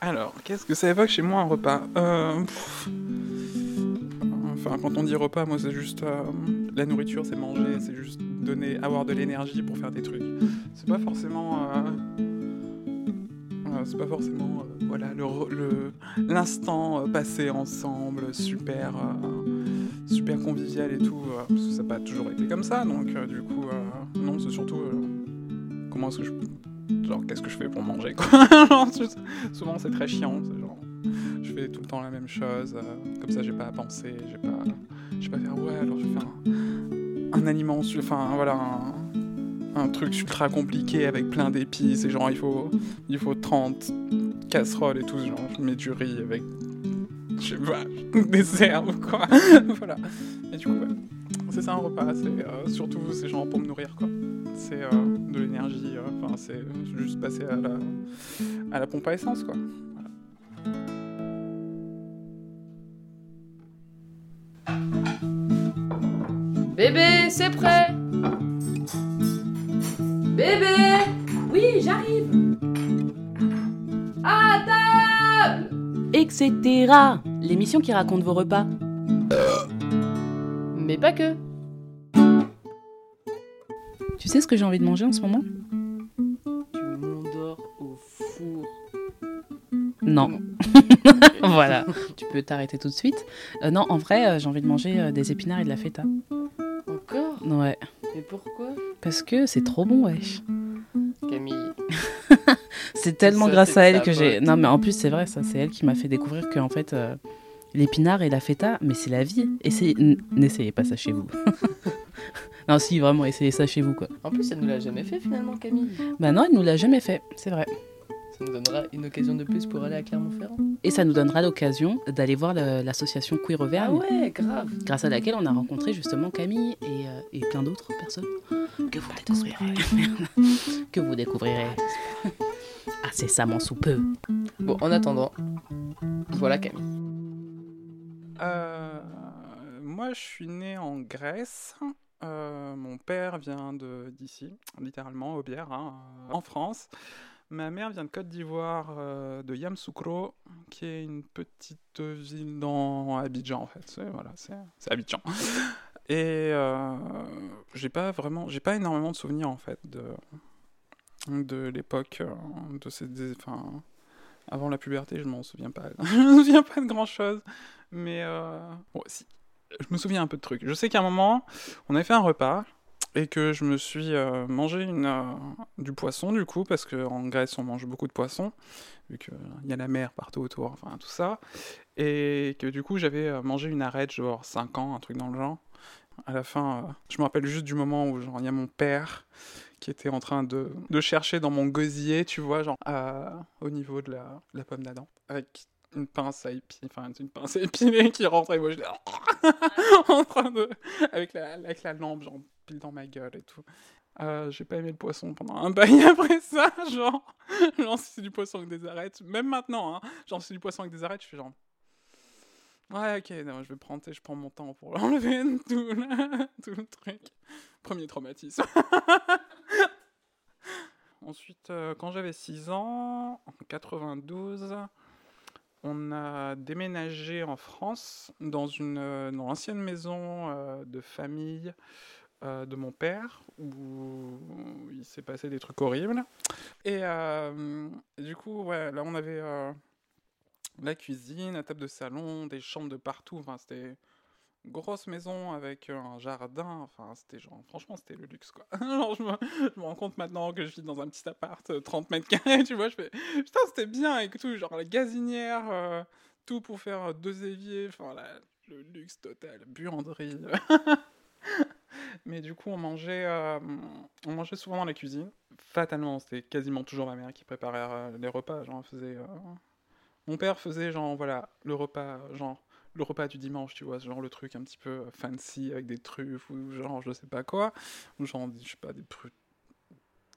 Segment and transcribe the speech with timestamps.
[0.00, 1.82] Alors, qu'est-ce que ça évoque chez moi un repas?
[1.96, 2.44] Euh,
[4.60, 6.24] Enfin, quand on dit repas, moi c'est juste euh,
[6.74, 10.22] la nourriture, c'est manger, c'est juste donner, avoir de l'énergie pour faire des trucs.
[10.74, 11.92] C'est pas forcément, euh,
[13.84, 15.10] c'est pas forcément, voilà,
[16.16, 18.94] l'instant passé ensemble, super,
[20.06, 21.22] super convivial et tout.
[21.48, 23.66] parce que ça n'a pas toujours été comme ça, donc du coup,
[24.16, 24.80] non, c'est surtout
[25.90, 26.32] comment est-ce que je
[27.08, 28.26] genre qu'est-ce que je fais pour manger quoi.
[29.52, 30.78] Souvent c'est très chiant genre
[31.42, 34.14] je fais tout le temps la même chose euh, comme ça j'ai pas à penser
[34.30, 34.64] j'ai pas
[35.20, 36.28] je vais pas faire ouais alors je vais faire
[37.32, 38.58] un, aliment enfin voilà
[39.76, 42.70] un, truc ultra compliqué avec plein d'épices et genre il faut
[43.08, 43.92] il faut 30
[44.50, 46.42] casseroles et tout genre je mets du riz avec
[47.40, 47.84] je sais pas
[48.28, 49.26] des herbes quoi.
[49.78, 49.96] Voilà.
[50.52, 50.78] Et du coup
[51.50, 54.08] c'est ça un repas c'est euh, surtout c'est genre pour me nourrir quoi
[54.58, 54.88] c'est euh,
[55.30, 55.96] de l'énergie.
[55.96, 56.60] Euh, enfin, c'est
[56.98, 57.70] juste passer à la,
[58.72, 59.54] à la pompe à essence, quoi.
[66.76, 67.88] Bébé, c'est prêt
[70.36, 70.66] Bébé
[71.52, 72.56] Oui, j'arrive
[74.22, 75.70] À table
[76.12, 76.92] Etc.
[77.40, 78.66] L'émission qui raconte vos repas.
[80.88, 81.36] Mais pas que
[84.18, 85.42] tu sais ce que j'ai envie de manger en ce moment?
[85.42, 88.64] Du mondor au four.
[90.00, 90.40] Non.
[91.42, 91.84] voilà,
[92.16, 93.22] tu peux t'arrêter tout de suite.
[93.62, 95.76] Euh, non, en vrai, euh, j'ai envie de manger euh, des épinards et de la
[95.76, 96.04] feta.
[96.86, 97.46] Encore?
[97.46, 97.76] Ouais.
[98.14, 98.70] Mais pourquoi?
[99.02, 100.40] Parce que c'est trop bon, wesh.
[101.28, 101.54] Camille.
[102.94, 104.40] c'est tellement grâce à elle que j'ai.
[104.40, 106.70] Non, mais en plus, c'est vrai, ça, c'est elle qui m'a fait découvrir que, en
[106.70, 106.94] fait,
[107.74, 109.48] l'épinard et la feta, mais c'est la vie.
[109.62, 109.96] Essayez...
[110.32, 111.26] N'essayez pas ça chez vous.
[112.68, 114.08] Non, si, vraiment, essayez ça chez vous, quoi.
[114.22, 115.88] En plus, elle nous l'a jamais fait finalement, Camille.
[116.20, 117.64] Bah non, elle nous l'a jamais fait, c'est vrai.
[118.38, 120.58] Ça nous donnera une occasion de plus pour aller à Clermont-Ferrand.
[120.84, 123.98] Et ça nous donnera l'occasion d'aller voir l'association Queer Auvergne.
[124.02, 124.68] Ah ouais, grave.
[124.84, 128.26] Grâce à laquelle on a rencontré justement Camille et, euh, et plein d'autres personnes
[128.90, 129.74] que vous découvrirez.
[130.92, 131.66] que vous découvrirez
[133.08, 133.98] incessamment sous peu.
[134.60, 135.32] Bon, en attendant,
[136.32, 136.84] voilà Camille.
[138.40, 139.00] Euh,
[139.80, 141.76] moi, je suis née en Grèce.
[142.24, 145.94] Euh, mon père vient d'ici, littéralement, au Bière, hein,
[146.28, 146.88] euh, en France.
[147.50, 150.34] Ma mère vient de Côte d'Ivoire, euh, de Yamsoukro,
[150.68, 154.00] qui est une petite ville dans Abidjan, en fait.
[154.12, 154.54] Voilà, c'est,
[154.90, 155.20] Abidjan.
[156.10, 156.52] Et
[157.74, 160.02] j'ai pas vraiment, j'ai pas énormément de souvenirs, en fait, de,
[161.28, 162.22] de l'époque,
[162.70, 163.82] de ces, enfin,
[164.50, 165.90] avant la puberté, je m'en souviens pas.
[165.98, 167.40] je me souviens pas de grand chose.
[167.90, 168.24] Mais,
[168.94, 169.26] bon, si,
[169.80, 170.64] je me souviens un peu de trucs.
[170.64, 171.44] Je sais qu'à un moment,
[171.88, 172.64] on avait fait un repas
[173.14, 175.22] et que je me suis euh, mangé une, euh,
[175.78, 178.52] du poisson du coup, parce qu'en Grèce on mange beaucoup de poissons,
[179.10, 181.40] vu qu'il y a la mer partout autour, enfin tout ça.
[181.96, 185.28] Et que du coup j'avais euh, mangé une arête, genre 5 ans, un truc dans
[185.28, 185.58] le genre.
[186.26, 189.26] À la fin, je me rappelle juste du moment où il y a mon père
[189.80, 192.76] qui était en train de, de, chercher dans mon gosier, tu vois, genre
[193.60, 197.56] au niveau de la, la pomme d'Adam, avec une pince à épiler, enfin une pince
[197.56, 198.86] à épiler qui rentrait et moi j'étais
[200.08, 200.68] en train de
[201.12, 203.64] avec la avec la lampe genre pile dans ma gueule et tout.
[204.20, 207.22] Euh, j'ai pas aimé le poisson pendant un bail après ça, genre,
[207.78, 210.60] genre si c'est du poisson avec des arêtes, même maintenant, hein, genre si c'est du
[210.60, 211.52] poisson avec des arêtes, je fais genre,
[212.90, 215.94] ouais ok, non, je vais prendre, je prends mon temps pour l'enlever, tout,
[216.64, 217.20] tout le truc.
[217.84, 218.64] Premier traumatisme.
[221.26, 224.76] Ensuite, euh, quand j'avais 6 ans, en 92,
[225.82, 231.74] on a déménagé en France dans une euh, dans l'ancienne maison euh, de famille
[232.40, 234.38] de mon père où
[234.92, 236.22] il s'est passé des trucs horribles.
[236.84, 237.00] Et,
[238.16, 239.42] du coup, ouais, là on avait
[240.80, 243.38] la cuisine, la table de salon, des chambres de partout.
[243.38, 243.96] Enfin, c'était
[244.68, 246.80] grosse maison avec un jardin.
[246.82, 248.66] Enfin, c'était genre, franchement, c'était le luxe, quoi.
[248.72, 252.28] je me, rends compte maintenant que je vis dans un petit appart, 30 euh, mètres
[252.28, 252.88] carrés, tu vois.
[252.88, 254.56] Je fais, putain, c'était bien et tout.
[254.56, 256.02] Genre, la gazinière, euh,
[256.46, 257.88] tout pour faire deux éviers.
[257.88, 258.14] Enfin,
[258.68, 260.38] le luxe total, buanderie.
[262.26, 263.58] Mais du coup, on mangeait, euh,
[264.26, 265.30] on mangeait souvent dans la cuisine.
[265.56, 268.64] Fatalement, c'était quasiment toujours ma mère qui préparait les repas.
[268.64, 269.16] Genre, faisait.
[270.26, 272.62] Mon père faisait, genre, voilà, le repas, genre
[272.94, 275.98] le repas du dimanche, tu vois, genre le truc un petit peu fancy avec des
[275.98, 277.72] truffes ou genre je sais pas quoi,
[278.18, 279.04] ou genre, je sais pas, des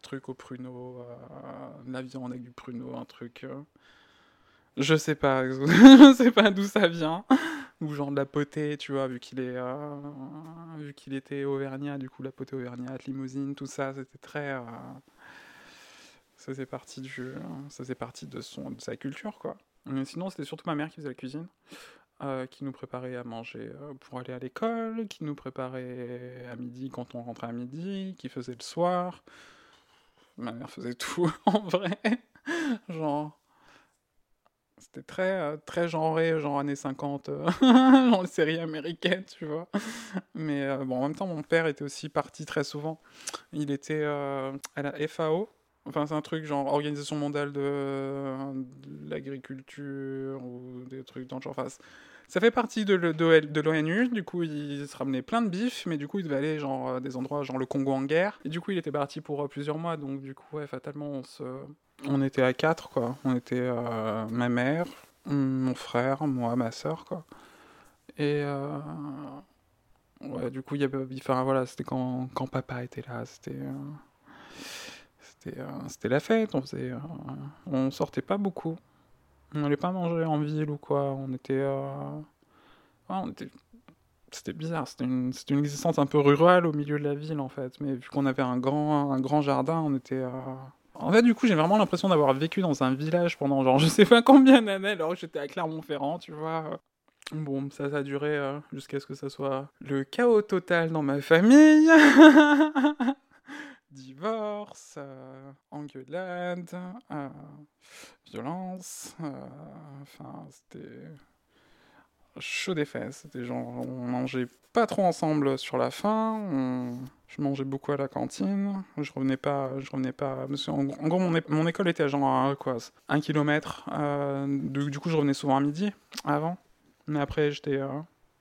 [0.01, 3.43] trucs au pruneau, euh, la viande avec du pruneau, un truc.
[3.43, 3.61] Euh,
[4.77, 7.25] je sais pas, je sais pas d'où ça vient.
[7.81, 9.95] Ou genre de la potée, tu vois, vu qu'il est, euh,
[10.77, 14.55] vu qu'il était auvergnat, du coup la potée auvergnate, limousine, tout ça, c'était très,
[16.37, 17.33] ça faisait partie du,
[17.69, 19.57] ça faisait partie de son, de sa culture, quoi.
[19.87, 21.47] Mais sinon, c'était surtout ma mère qui faisait la cuisine,
[22.23, 26.55] euh, qui nous préparait à manger euh, pour aller à l'école, qui nous préparait à
[26.55, 29.23] midi quand on rentrait à midi, qui faisait le soir.
[30.37, 31.99] Ma mère faisait tout, en vrai.
[32.89, 33.39] Genre,
[34.77, 37.49] c'était très, euh, très genré, genre années 50, euh,
[38.11, 39.67] genre les séries américaines, tu vois.
[40.35, 43.01] Mais bon, en même temps, mon père était aussi parti très souvent.
[43.51, 45.49] Il était à la FAO.
[45.85, 48.35] Enfin, c'est un truc genre Organisation mondiale de,
[49.09, 51.55] l'agriculture ou des trucs dans le genre.
[51.57, 51.69] Enfin,
[52.27, 54.07] ça fait partie de, l'ONU.
[54.09, 56.95] Du coup, il se ramenait plein de bif, mais du coup, il devait aller genre
[56.95, 58.39] à des endroits genre le Congo en guerre.
[58.45, 59.97] Et du coup, il était parti pour euh, plusieurs mois.
[59.97, 61.43] Donc, du coup, ouais, fatalement, on se,
[62.07, 63.17] on était à quatre, quoi.
[63.23, 64.85] On était euh, ma mère,
[65.25, 67.25] mon frère, moi, ma soeur, quoi.
[68.17, 68.79] Et euh,
[70.21, 73.57] ouais, du coup, il y avait, enfin voilà, c'était quand, quand papa était là, c'était,
[75.41, 76.53] c'était, euh, c'était la fête.
[76.55, 76.97] On faisait, euh,
[77.65, 78.77] on sortait pas beaucoup.
[79.53, 81.03] On n'allait pas manger en ville ou quoi.
[81.03, 82.11] On était, euh,
[84.31, 84.87] c'était bizarre.
[84.87, 87.79] C'était une, une existence un peu rurale au milieu de la ville en fait.
[87.81, 90.29] Mais vu qu'on avait un grand, un grand jardin, on était euh,
[90.93, 93.87] en fait, du coup, j'ai vraiment l'impression d'avoir vécu dans un village pendant genre je
[93.87, 96.79] sais pas combien d'années alors que j'étais à Clermont-Ferrand, tu vois.
[97.31, 98.37] Bon, ça, ça a duré
[98.73, 101.89] jusqu'à ce que ça soit le chaos total dans ma famille.
[103.91, 106.69] Divorce, euh, engueulade,
[107.11, 107.29] euh,
[108.25, 109.15] violence.
[109.21, 109.31] euh,
[110.01, 111.09] Enfin, c'était
[112.39, 113.17] chaud des fesses.
[113.23, 116.33] C'était genre, on mangeait pas trop ensemble sur la fin.
[116.51, 118.83] on- Je mangeais beaucoup à la cantine.
[118.97, 120.47] Je revenais pas, je revenais pas.
[120.67, 122.77] En, gros, mon, mon école était à genre à, quoi,
[123.09, 123.89] un kilomètre.
[123.93, 125.91] euh, du, coup, je revenais souvent à midi
[126.25, 126.57] avant.
[127.07, 127.79] Mais après, j'étais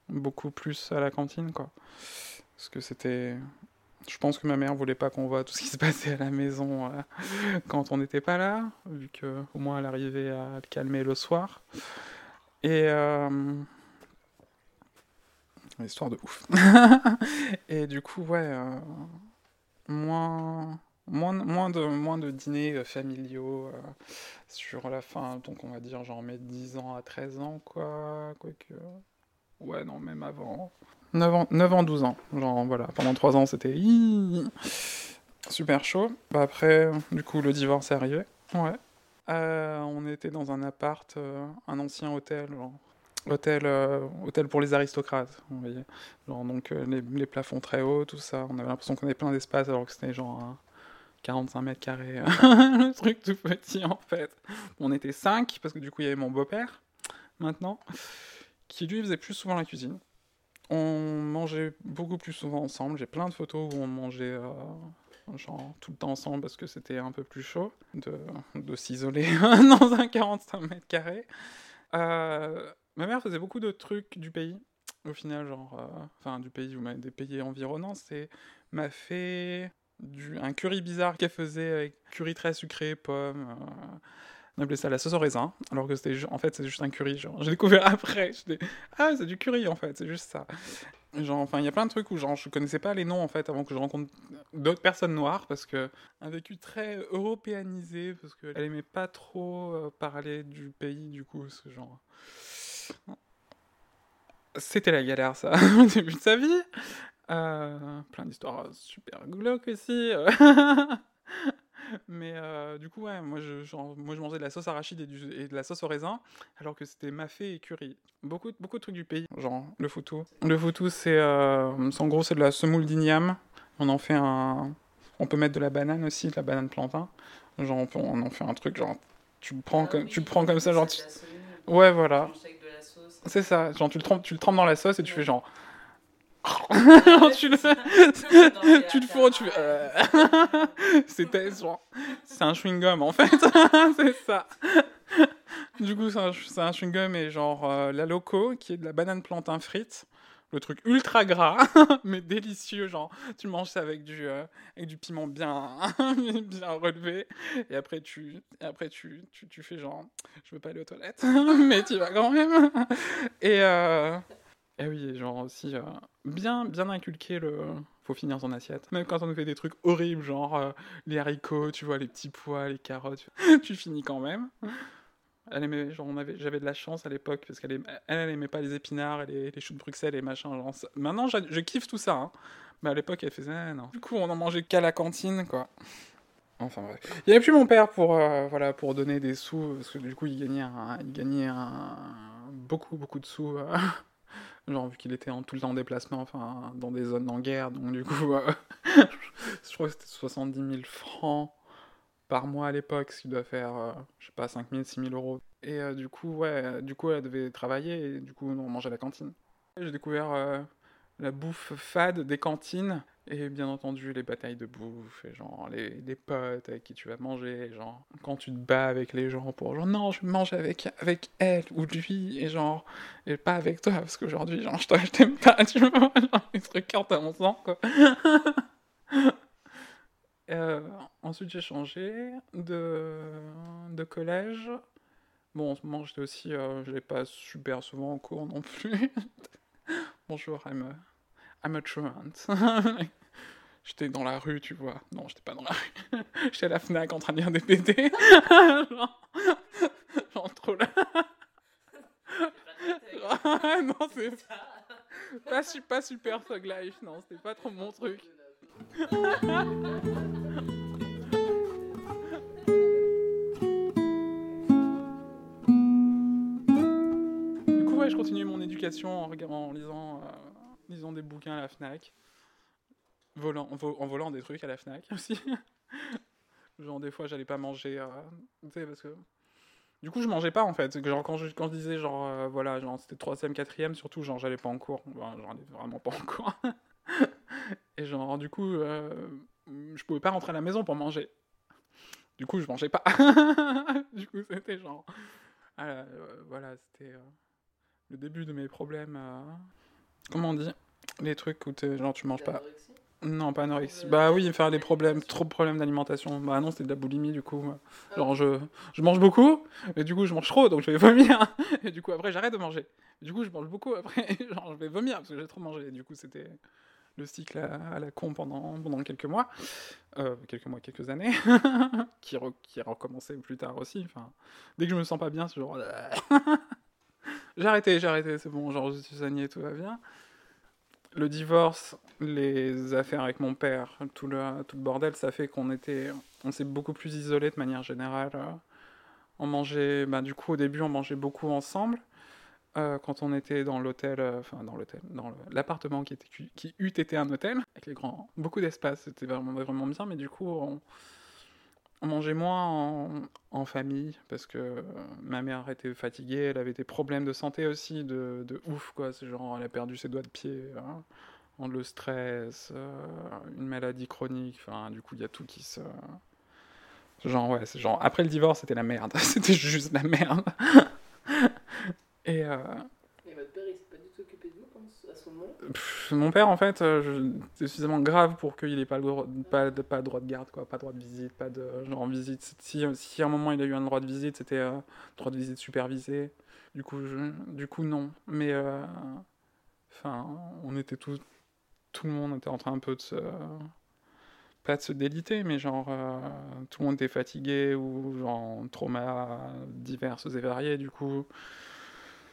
[0.08, 1.70] beaucoup plus à la cantine, quoi.
[2.56, 3.37] Parce que c'était.
[4.08, 6.17] Je pense que ma mère voulait pas qu'on voit tout ce qui se passait à
[6.17, 7.02] la maison euh,
[7.69, 11.14] quand on n'était pas là, vu que au moins elle arrivait à le calmer le
[11.14, 11.62] soir.
[12.62, 13.55] Et euh,
[15.85, 16.47] histoire de ouf.
[17.69, 18.79] Et du coup, ouais, euh,
[19.88, 23.70] moins, moins, moins de, moins de dîners euh, familiaux
[24.49, 28.35] sur la fin, donc on va dire genre mes 10 ans à 13 ans, quoi.
[28.38, 28.75] Quoique.
[29.61, 30.73] Ouais, non, même avant.
[31.12, 32.16] 9 ans, 9 ans 12 ans.
[32.36, 33.74] Genre, voilà, pendant 3 ans, c'était
[35.48, 36.10] super chaud.
[36.30, 38.22] Bah, après, du coup, le divorce est arrivé.
[38.54, 38.72] Ouais.
[39.28, 42.72] Euh, on était dans un appart, euh, un ancien hôtel, genre.
[43.28, 45.84] Hôtel, euh, hôtel pour les aristocrates, vous voyez.
[46.26, 48.46] Genre, donc, les, les plafonds très hauts, tout ça.
[48.48, 50.58] On avait l'impression qu'on avait plein d'espace alors que c'était genre un
[51.22, 52.14] 45 mètres carrés.
[52.42, 54.34] le truc tout petit, en fait.
[54.78, 56.80] On était 5 parce que du coup, il y avait mon beau-père,
[57.40, 57.78] maintenant,
[58.68, 59.98] qui lui faisait plus souvent la cuisine.
[60.70, 62.99] On mangeait beaucoup plus souvent ensemble.
[62.99, 64.52] J'ai plein de photos où on mangeait euh,
[65.37, 69.93] genre tout le temps ensemble parce que c'était un peu plus chaud de, s'isoler dans
[69.94, 71.26] un 45 mètres carrés.
[71.94, 74.56] Euh, ma mère faisait beaucoup de trucs du pays.
[75.08, 78.28] Au final, genre, euh, enfin du pays ou des pays environnants, c'est
[78.70, 83.56] m'a fait du, un curry bizarre qu'elle faisait avec curry très sucré, pommes.
[84.58, 86.82] Euh, on appelait ça la sauce au raisin, alors que c'était en fait c'est juste
[86.82, 87.19] un curry.
[87.19, 88.32] J'ai découvert après.
[88.32, 88.64] j'étais,
[88.99, 90.47] Ah, c'est du curry en fait, c'est juste ça.
[91.19, 93.20] Genre, enfin, il y a plein de trucs où genre je connaissais pas les noms
[93.20, 94.12] en fait avant que je rencontre
[94.52, 99.91] d'autres personnes noires parce que un vécu très européanisé parce qu'elle aimait pas trop euh,
[99.99, 101.99] parler du pays du coup, que genre
[104.57, 106.62] c'était la galère ça au début de sa vie.
[107.30, 110.12] Euh, plein d'histoires euh, super glauques aussi.
[112.09, 115.00] Mais euh, du coup, ouais, moi je, genre, moi je mangeais de la sauce arachide
[115.00, 116.20] et, du- et de la sauce au raisin,
[116.59, 117.97] alors que c'était mafé et curry.
[118.23, 120.25] Beaucoup, beaucoup de trucs du pays, genre le foutou.
[120.42, 123.37] Le foutou, c'est euh, c'est- en gros c'est de la semoule d'igname.
[123.78, 124.75] On en fait un.
[125.18, 127.09] On peut mettre de la banane aussi, de la banane plantain.
[127.59, 128.97] Genre on, peut- on en fait un truc, genre
[129.40, 130.87] tu le prends, comme, tu prends comme ça, genre.
[130.87, 131.00] tu-
[131.68, 132.32] Ouais, voilà.
[133.26, 135.23] C'est ça, genre tu le, trempes, tu le trempes dans la sauce et tu fais
[135.25, 135.44] genre.
[137.37, 137.56] tu le,
[138.88, 139.52] tu le fous, tu fais.
[139.59, 139.88] euh.
[141.06, 141.87] C'était genre.
[142.25, 143.30] C'est un chewing-gum en fait.
[143.97, 144.47] c'est ça.
[145.80, 146.18] Du coup, c'est
[146.61, 150.06] un, chewing-gum et genre euh, la loco qui est de la banane plantain frite.
[150.52, 151.59] Le truc ultra gras,
[152.02, 152.88] mais délicieux.
[152.88, 154.44] Genre, tu manges ça avec du, euh,
[154.76, 155.76] avec du piment bien,
[156.44, 157.28] bien relevé.
[157.68, 160.04] Et après, tu, et après tu, tu, tu fais genre,
[160.44, 161.25] je veux pas aller aux toilettes,
[161.68, 162.73] mais tu vas quand même.
[163.40, 163.61] Et,
[164.80, 165.82] et oui, genre aussi, euh,
[166.25, 167.58] bien, bien inculquer le.
[168.04, 168.90] Faut finir son assiette.
[168.92, 170.72] Même quand on nous fait des trucs horribles, genre euh,
[171.06, 173.28] les haricots, tu vois, les petits pois, les carottes,
[173.62, 174.49] tu finis quand même.
[175.50, 178.30] Elle aimait, genre, on avait, j'avais de la chance à l'époque parce qu'elle aimait, elle,
[178.30, 180.50] aimait pas les épinards les, les choux de Bruxelles et machin.
[180.96, 182.14] Maintenant, je, kiffe tout ça.
[182.14, 182.32] hein.
[182.82, 183.90] Mais à l'époque, elle faisait, non.
[183.92, 185.68] Du coup, on en mangeait qu'à la cantine, quoi.
[186.58, 187.00] Enfin bref.
[187.26, 189.99] Il n'y avait plus mon père pour, euh, voilà, pour donner des sous, parce que
[189.99, 190.64] du coup, il gagnait,
[191.00, 191.50] il gagnait
[192.50, 193.58] beaucoup, beaucoup de sous.
[194.69, 197.40] genre, vu qu'il était en, tout le temps en déplacement, enfin, dans des zones en
[197.40, 198.52] guerre, donc du coup, euh,
[198.85, 201.50] je crois que c'était 70 000 francs
[202.29, 205.00] par mois à l'époque, ce qui doit faire, euh, je sais pas, 5 000, 6
[205.00, 205.40] 000 euros.
[205.62, 208.88] Et euh, du coup, ouais, du coup, elle devait travailler, et du coup, on mangeait
[208.88, 209.33] à la cantine.
[209.76, 210.62] J'ai découvert euh,
[211.20, 216.14] la bouffe fade des cantines, et bien entendu, les batailles de bouffe, et genre les,
[216.16, 219.74] potes avec qui tu vas manger, genre quand tu te bats avec les gens pour
[219.74, 222.84] genre non, je mange avec, avec elle ou lui, et genre,
[223.26, 226.94] et pas avec toi, parce qu'aujourd'hui, genre, je t'aime pas, tu vois, genre, les trucs
[226.94, 227.78] à mon sang, quoi.
[230.50, 230.80] Euh,
[231.22, 233.20] ensuite, j'ai changé de,
[233.92, 234.68] de collège.
[235.54, 238.60] Bon, en ce moment, j'étais aussi, euh, je l'ai pas super souvent en cours non
[238.60, 239.12] plus.
[240.28, 241.10] Bonjour, I'm a,
[241.62, 242.49] I'm a truant.
[243.85, 245.00] J'étais dans la rue, tu vois.
[245.12, 246.23] Non, j'étais pas dans la rue.
[246.52, 247.95] J'étais à la Fnac en train de lire des BD.
[248.90, 249.21] genre,
[250.35, 250.88] genre trop là.
[253.83, 254.31] non, c'est
[255.45, 256.97] pas, pas super Thug Life.
[257.02, 258.21] Non, c'était pas trop mon truc.
[267.67, 270.50] Du coup, ouais, je continue mon éducation en, regardant, en lisant, euh,
[270.90, 272.12] lisant des bouquins à la Fnac.
[273.37, 275.40] Volant, en, vo- en volant des trucs à la Fnac aussi.
[276.78, 277.99] genre, des fois, j'allais pas manger.
[277.99, 278.06] euh,
[278.62, 279.16] tu sais, parce que.
[280.02, 281.04] Du coup, je mangeais pas en fait.
[281.04, 284.68] Genre, quand je, disais, genre, euh, voilà, genre, c'était 3ème, 4ème, surtout, genre, j'allais pas
[284.68, 285.02] en cours.
[285.06, 286.52] Ben, j'allais vraiment pas en cours.
[287.97, 289.28] Et genre, du coup, euh,
[289.68, 291.28] je pouvais pas rentrer à la maison pour manger.
[292.38, 293.02] Du coup, je mangeais pas.
[294.12, 295.04] du coup, c'était genre.
[295.76, 297.18] ah, euh, voilà, c'était euh,
[298.11, 299.18] le début de mes problèmes.
[300.30, 300.70] Comment on dit?
[301.20, 302.62] Les trucs où genre tu manges pas.
[303.22, 304.06] Non, pas anorexie.
[304.06, 306.40] Bah oui, faire des problèmes, trop de problèmes d'alimentation.
[306.40, 307.62] Bah non, c'était de la boulimie du coup.
[308.16, 308.58] Genre je,
[308.94, 311.54] je mange beaucoup, et du coup je mange trop, donc je vais vomir.
[311.84, 312.86] Et du coup après j'arrête de manger.
[313.20, 315.60] Et du coup je mange beaucoup après, genre je vais vomir parce que j'ai trop
[315.60, 315.88] mangé.
[315.88, 316.48] Et du coup c'était
[317.16, 319.50] le cycle à, à la con pendant, pendant quelques mois.
[320.16, 321.32] Euh, quelques mois, quelques années.
[322.22, 324.02] qui, re- qui a recommencé plus tard aussi.
[324.06, 324.32] Enfin,
[324.78, 325.76] dès que je me sens pas bien, c'est genre...
[327.57, 330.00] j'ai arrêté, j'ai arrêté, c'est bon, genre je suis saigné, tout va bien.
[331.16, 335.71] Le divorce, les affaires avec mon père, tout le, tout le bordel, ça fait qu'on
[335.71, 336.11] était,
[336.45, 338.30] on s'est beaucoup plus isolés de manière générale.
[339.38, 341.99] On mangeait, bah, du coup au début on mangeait beaucoup ensemble.
[342.78, 346.75] euh, quand on était dans l'hôtel, euh, enfin dans l'hôtel, dans l'appartement qui, était, qui
[346.78, 350.28] eût été un hôtel, avec les grands, beaucoup d'espace, c'était vraiment, vraiment bien, mais du
[350.28, 350.80] coup on,
[352.02, 353.11] on mangeait moins
[353.50, 354.83] en, famille parce que euh,
[355.23, 359.12] ma mère était fatiguée, elle avait des problèmes de santé aussi, de, ouf quoi.
[359.12, 361.02] C'est genre elle a perdu ses doigts de pied, hein,
[361.59, 362.90] en le stress, euh,
[363.57, 364.59] une maladie chronique.
[364.66, 365.80] Enfin, du coup il y a tout qui se.
[367.25, 370.45] Genre ouais, c'est genre après le divorce c'était la merde, c'était juste la merde.
[372.25, 372.59] Et euh,
[373.26, 374.54] Et votre père, il s'est pas du tout occupé de
[376.12, 380.20] mon père en fait, euh, c'est suffisamment grave pour qu'il ait pas droit, de, droit
[380.20, 382.56] de garde quoi, pas droit de visite, pas de genre en visite.
[382.60, 384.78] Si, à un moment il a eu un droit de visite, c'était euh,
[385.16, 386.32] droit de visite supervisé.
[386.74, 387.00] Du coup,
[387.48, 388.10] du coup non.
[388.26, 388.82] Mais euh,
[389.92, 390.26] enfin,
[390.64, 391.18] on était tous,
[391.92, 393.16] tout le monde était en train un peu de se,
[394.64, 396.18] pas de se déliter, mais genre euh,
[396.70, 400.78] tout le monde était fatigué ou genre trauma diverses et variés.
[400.78, 401.26] Du coup.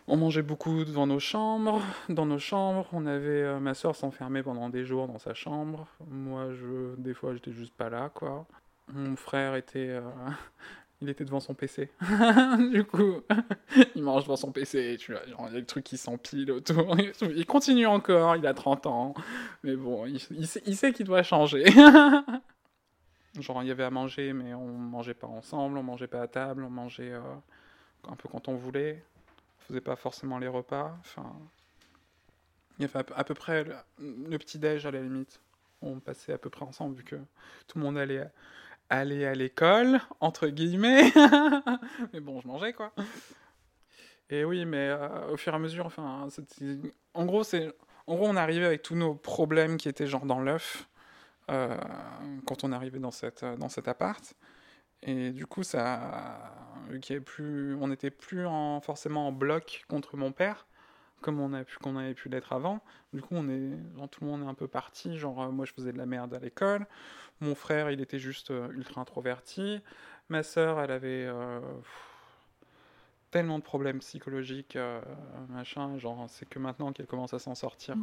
[0.10, 2.88] On mangeait beaucoup devant nos chambres, dans nos chambres.
[2.94, 5.86] On avait euh, ma soeur s'enfermait pendant des jours dans sa chambre.
[6.10, 8.46] Moi, je, des fois, j'étais juste pas là, quoi.
[8.94, 10.02] Mon frère était, euh,
[11.02, 11.90] il était devant son PC.
[12.72, 13.22] du coup,
[13.96, 14.96] il mange devant son PC.
[14.98, 16.96] Tu vois, il y a le truc qui s'empile autour.
[17.00, 18.38] Il continue encore.
[18.38, 19.14] Il a 30 ans,
[19.64, 21.66] mais bon, il, il sait, il sait qu'il doit changer.
[23.42, 25.78] genre, il y avait à manger, mais on mangeait pas ensemble.
[25.78, 26.64] On mangeait pas à table.
[26.64, 27.20] On mangeait euh,
[28.08, 29.04] un peu quand on voulait
[29.68, 30.96] faisait pas forcément les repas.
[31.02, 31.34] Enfin,
[32.78, 33.66] il y avait à peu, à près
[34.00, 35.42] le, petit déj à la limite.
[35.82, 37.16] On passait à peu près ensemble vu que
[37.68, 38.26] tout le monde allait
[38.90, 41.12] aller à l'école entre guillemets.
[42.14, 42.94] mais bon, je mangeais quoi.
[44.30, 46.28] Et oui, mais euh, au fur et à mesure, enfin,
[47.14, 47.74] en gros, c'est,
[48.08, 50.90] en gros, on arrivait avec tous nos problèmes qui étaient genre dans l'œuf
[51.50, 51.78] euh,
[52.46, 54.36] quand on arrivait dans cette dans cet appart.
[55.04, 56.52] Et du coup, ça,
[56.90, 60.68] on n'était plus en, forcément en bloc contre mon père,
[61.22, 62.82] comme on a pu, qu'on avait pu l'être avant.
[63.14, 65.18] Du coup, tout le monde est un peu parti.
[65.18, 66.88] Genre, euh, moi, je faisais de la merde à l'école.
[67.42, 69.82] Mon frère, il était juste euh, ultra introverti.
[70.30, 71.62] Ma sœur, elle avait euh,
[73.32, 74.78] tellement de problèmes psychologiques,
[75.50, 75.98] machin.
[75.98, 77.96] Genre, c'est que maintenant qu'elle commence à s'en sortir.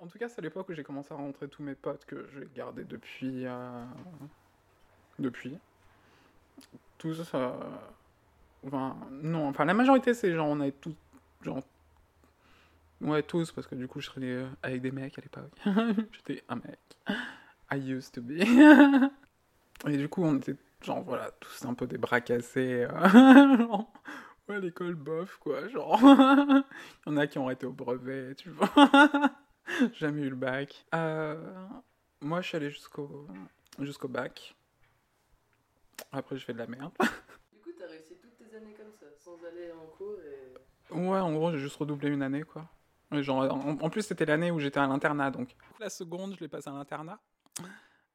[0.00, 2.26] En tout cas, c'est à l'époque où j'ai commencé à rencontrer tous mes potes que
[2.34, 3.46] j'ai gardés depuis.
[3.46, 3.84] euh,
[5.18, 5.58] Depuis.
[6.98, 7.34] Tous.
[7.34, 7.50] euh,
[8.66, 10.94] Enfin, non, enfin, la majorité, c'est genre, on avait tous.
[11.42, 11.60] Genre.
[13.00, 15.50] Ouais, tous, parce que du coup, je serais euh, avec des mecs à l'époque.
[16.12, 16.78] J'étais un mec.
[17.72, 18.40] I used to be.
[19.88, 22.86] Et du coup, on était, genre, voilà, tous un peu des bras cassés.
[22.90, 23.92] euh, genre,
[24.48, 25.68] ouais, l'école bof, quoi.
[25.68, 26.64] Genre, il
[27.06, 28.70] y en a qui ont été au brevet, tu vois.
[29.98, 30.84] Jamais eu le bac.
[30.94, 31.66] Euh,
[32.20, 33.26] moi, je suis allé jusqu'au
[33.78, 34.54] jusqu'au bac.
[36.12, 36.92] Après, je fais de la merde.
[37.52, 40.94] Du coup, t'as réussi toutes tes années comme ça, sans aller en cours et.
[40.94, 42.68] Ouais, en gros, j'ai juste redoublé une année, quoi.
[43.12, 45.54] Genre, en, en plus, c'était l'année où j'étais à l'internat, donc.
[45.78, 47.20] La seconde, je l'ai passé à l'internat.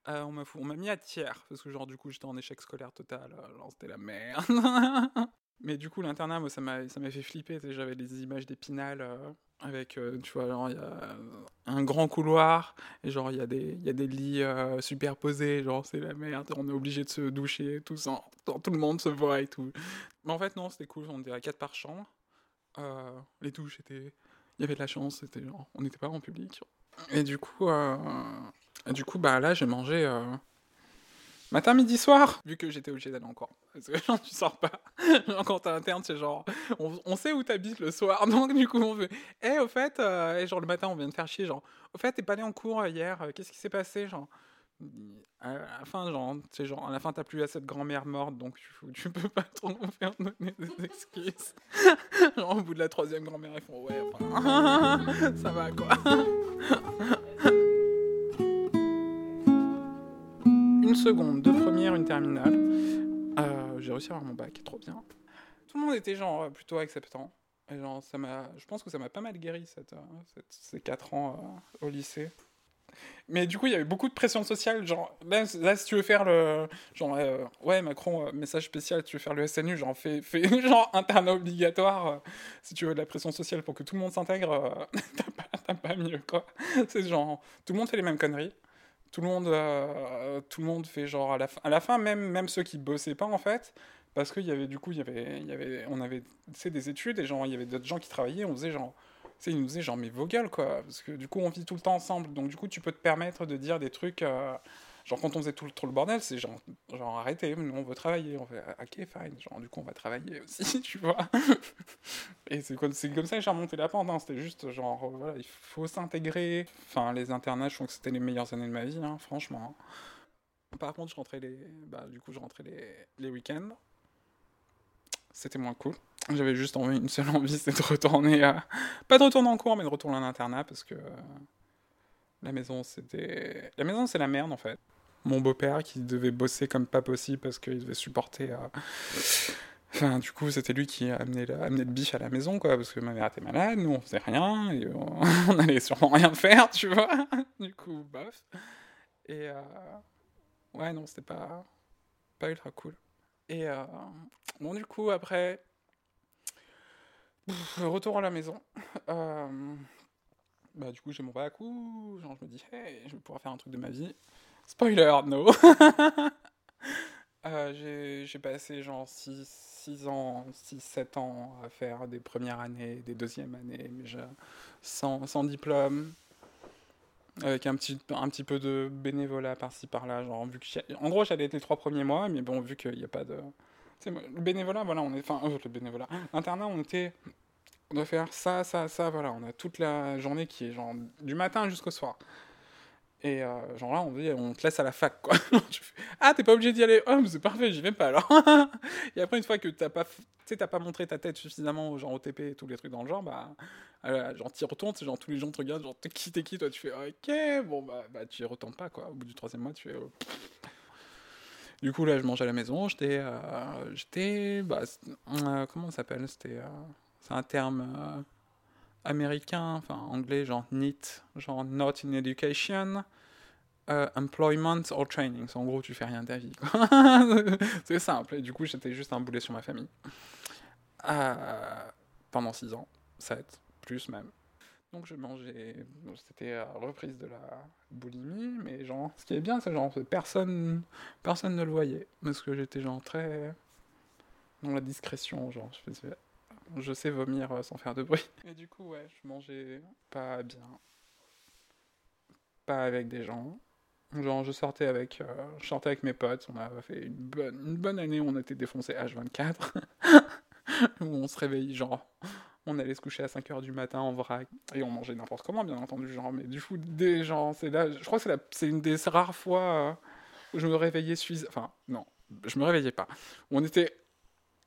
[0.07, 2.25] Euh, on m'a fou- on m'a mis à tiers, parce que, genre, du coup, j'étais
[2.25, 3.34] en échec scolaire total.
[3.34, 4.45] Alors, c'était la merde.
[5.62, 7.60] Mais du coup, l'internat, moi, ça m'a fait flipper.
[7.63, 11.17] J'avais des images d'épinal euh, avec, euh, tu vois, genre, il y a
[11.67, 14.81] un grand couloir, et genre, il y, a des- il y a des lits euh,
[14.81, 15.63] superposés.
[15.63, 16.51] Genre, c'est la merde.
[16.57, 19.71] On est obligé de se doucher, tout le monde se voit et tout.
[20.25, 21.05] Mais en fait, non, c'était cool.
[21.09, 22.05] On était à 4 par chambre.
[22.79, 24.13] Euh, les douches étaient.
[24.59, 25.67] Il y avait de la chance, c'était genre.
[25.75, 26.62] On n'était pas en public.
[27.12, 27.67] Et du coup,
[28.93, 30.05] du coup bah là, j'ai mangé.
[31.51, 33.55] Euh, Matin, midi, soir, vu que j'étais obligé d'aller en cours.
[33.73, 34.71] Parce que genre, tu sors pas.
[35.27, 36.45] Genre, quand t'es interne, c'est genre,
[36.79, 39.09] on, on sait où t'habites le soir, donc du coup, on fait,
[39.41, 41.61] eh, au fait, euh, et genre le matin, on vient de faire chier, genre,
[41.93, 44.27] au fait, t'es pas allé en cours hier, euh, qu'est-ce qui s'est passé, genre,
[45.39, 48.55] à la fin, genre, genre, à la fin, t'as plus assez de grand-mère morte, donc
[48.55, 51.53] tu, tu peux pas trop faire donner des excuses.
[52.37, 55.97] genre, au bout de la troisième grand-mère, ils font, ouais, enfin, ça va, quoi.
[60.95, 62.53] Une seconde, deux premières, une terminale.
[63.38, 65.03] Euh, j'ai réussi à avoir mon bac, trop bien.
[65.67, 67.34] Tout le monde était genre euh, plutôt acceptant.
[67.69, 69.97] Genre, ça m'a, je pense que ça m'a pas mal guéri euh,
[70.49, 72.31] ces quatre ans au lycée.
[73.27, 74.88] Mais du coup, il y avait beaucoup de pression sociale.
[74.88, 76.67] Genre, là, là, si tu veux faire le.
[76.93, 77.17] Genre,
[77.62, 82.21] ouais, Macron, message spécial, tu veux faire le SNU, genre, fais, fais genre internat obligatoire.
[82.62, 85.73] si tu veux de la pression sociale pour que tout le monde s'intègre, t'as pas,
[85.73, 86.45] pas mieux, quoi.
[86.88, 88.53] C'est genre, tout le monde fait les mêmes conneries.
[89.12, 91.98] Tout le monde, euh, tout le monde fait genre à la fin, à la fin
[91.98, 93.74] même, même ceux qui bossaient pas en fait,
[94.13, 97.20] parce qu'il y avait du coup, il avait, y avait, on avait, sais, des études
[97.20, 98.94] et genre il y avait d'autres gens qui travaillaient, on faisait genre,
[99.39, 101.65] sais, ils nous disaient genre mais vos gueules quoi, parce que du coup on vit
[101.65, 104.22] tout le temps ensemble, donc du coup tu peux te permettre de dire des trucs,
[104.22, 104.54] euh,
[105.06, 106.60] genre quand on faisait tout le, trop le bordel, c'est genre,
[106.91, 109.84] genre arrêtez, nous on veut travailler, on fait ah, ok fine, genre du coup on
[109.84, 111.30] va travailler aussi, tu vois.
[112.50, 114.20] Et c'est comme, comme ça que j'ai remonté la pente, hein.
[114.20, 116.65] c'était juste genre, euh, voilà, il faut s'intégrer.
[116.88, 119.76] Enfin, les internats, je trouve que c'était les meilleures années de ma vie, hein, franchement.
[120.80, 121.56] Par contre, je rentrais les,
[121.88, 123.70] bah, du coup, je rentrais les, les week-ends.
[125.32, 125.94] C'était moins cool.
[126.34, 128.65] J'avais juste envie, une seule envie, c'est de retourner à...
[129.08, 131.10] Pas de retourner en cours, mais de retourner en internat, parce que euh,
[132.41, 133.72] la maison, c'était...
[133.78, 134.80] La maison, c'est la merde, en fait.
[135.25, 138.51] Mon beau-père qui devait bosser comme pas possible parce qu'il devait supporter...
[138.51, 138.57] euh,
[139.93, 142.99] Enfin, du coup, c'était lui qui amenait, le biche à la maison, quoi, parce que
[142.99, 146.69] ma mère était malade, nous, on faisait rien, et on, on allait sûrement rien faire,
[146.69, 147.07] tu vois.
[147.59, 148.43] Du coup, bof.
[149.27, 149.61] Et, euh,
[150.73, 151.65] ouais, non, c'était pas,
[152.39, 152.95] pas ultra cool.
[153.49, 153.85] Et, euh,
[154.59, 155.63] bon, du coup, après,
[157.77, 158.61] retour à la maison.
[160.75, 163.41] Bah, du coup, j'ai mon bac, ouh, genre, je me dis, hey, je vais pouvoir
[163.41, 164.13] faire un truc de ma vie.
[164.65, 165.51] Spoiler, no.
[167.45, 173.54] Euh, j'ai passé genre 6, ans, 6-7 ans à faire des premières années, des deuxièmes
[173.54, 174.17] années, mais je-
[174.82, 176.12] sans, sans diplôme,
[177.43, 180.23] avec un petit, un petit peu de bénévolat par-ci par-là.
[180.23, 182.95] Genre, vu que en gros, j'allais être les trois premiers mois, mais bon, vu qu'il
[182.97, 183.38] n'y a pas de.
[184.06, 185.19] Le bénévolat, voilà, on est.
[185.30, 186.08] Enfin, euh, le bénévolat.
[186.34, 187.12] L'internat, on était.
[187.91, 189.32] On doit faire ça, ça, ça, voilà.
[189.34, 192.17] On a toute la journée qui est genre du matin jusqu'au soir.
[193.21, 195.36] Et euh, genre là, on te laisse à la fac, quoi.
[196.19, 197.01] Ah, t'es pas obligé d'y aller.
[197.08, 198.30] Oh, c'est parfait, j'y vais pas alors.
[199.15, 200.06] et après, une fois que t'as pas,
[200.45, 203.10] t'as pas montré ta tête suffisamment, genre au TP et tous les trucs dans le
[203.10, 203.56] genre, bah,
[204.06, 206.58] euh, genre t'y retournes, genre tous les gens te regardent, genre t'es qui, t'es qui,
[206.58, 209.10] toi, tu fais, ok, bon, bah, bah tu y retournes pas, quoi.
[209.10, 210.12] Au bout du troisième mois, tu fais, oh.
[211.82, 214.84] Du coup, là, je mangeais à la maison, j'étais, euh, j'étais, bah,
[215.73, 216.28] comment ça s'appelle?
[216.28, 216.60] C'était,
[217.21, 218.23] c'est un terme
[219.06, 223.04] américain, enfin anglais, genre NEET, genre Not in Education.
[223.89, 225.48] euh, employment or training.
[225.56, 226.52] En gros, tu fais rien de ta vie.
[227.86, 228.36] c'est simple.
[228.36, 229.88] Et du coup, j'étais juste un boulet sur ma famille.
[231.08, 231.89] Euh,
[232.32, 232.88] pendant 6 ans,
[233.20, 234.32] 7, plus même.
[234.91, 235.76] Donc je mangeais,
[236.28, 240.84] c'était reprise de la boulimie, mais genre, ce qui est bien, c'est genre, personne,
[241.22, 243.54] personne ne le voyait, parce que j'étais genre très
[244.63, 245.70] dans la discrétion, genre,
[246.78, 248.30] je sais vomir euh, sans faire de bruit.
[248.47, 250.80] Et du coup, ouais, je mangeais pas bien.
[252.65, 253.60] pas avec des gens.
[254.13, 255.25] Genre, je sortais avec, euh,
[255.62, 258.93] je avec mes potes, on a fait une bonne, une bonne année, on était défoncé
[258.93, 259.73] H24.
[261.01, 262.08] où on se réveillait, genre,
[262.65, 265.63] on allait se coucher à 5h du matin en vrac, et on mangeait n'importe comment,
[265.63, 268.82] bien entendu, genre, mais du coup, des gens, c'est là, je crois que c'est, une
[268.82, 269.93] des rares fois euh,
[270.54, 272.06] où je me réveillais suffisamment, enfin, non,
[272.45, 273.08] je me réveillais pas,
[273.51, 273.95] on était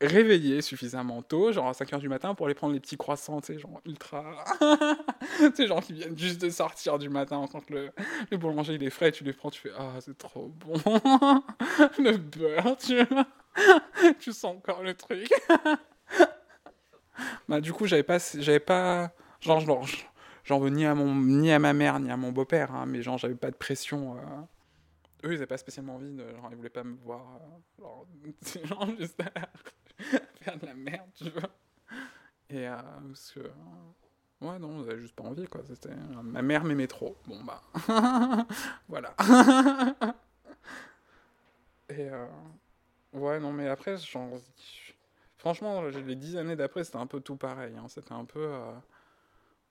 [0.01, 3.55] réveillé suffisamment tôt, genre à 5h du matin, pour aller prendre les petits croissants, tu
[3.55, 4.45] sais, genre ultra...
[5.39, 7.91] tu sais, genre qui viennent juste de sortir du matin, quand le,
[8.31, 10.75] le boulanger il est frais, tu les prends, tu fais «Ah, c'est trop bon!»
[11.99, 13.27] Le beurre, tu vois
[14.21, 15.29] Tu sens encore le truc
[17.49, 18.19] Bah du coup, j'avais pas...
[18.39, 19.11] J'avais pas...
[19.41, 19.85] Genre, genre,
[20.45, 23.03] j'en veux ni à, mon, ni à ma mère, ni à mon beau-père, hein, mais
[23.03, 24.17] genre, j'avais pas de pression...
[24.17, 24.21] Euh...
[25.25, 26.29] Eux, ils avaient pas spécialement envie de...
[26.37, 27.41] Genre, ils voulaient pas me voir...
[27.81, 27.87] Euh,
[28.65, 29.21] genre, juste
[30.41, 31.51] faire de la merde, tu vois.
[32.51, 32.77] Et euh,
[33.09, 33.41] parce que.
[34.41, 35.63] Ouais, non, j'avais juste pas envie, quoi.
[35.67, 35.95] C'était...
[36.23, 37.17] Ma mère m'aimait trop.
[37.27, 37.63] Bon, bah.
[38.89, 39.15] voilà.
[41.89, 42.09] Et.
[42.09, 42.27] Euh...
[43.13, 44.39] Ouais, non, mais après, genre.
[45.37, 47.77] Franchement, les dix années d'après, c'était un peu tout pareil.
[47.77, 47.89] Hein.
[47.89, 48.47] C'était un peu.
[48.47, 48.73] Euh...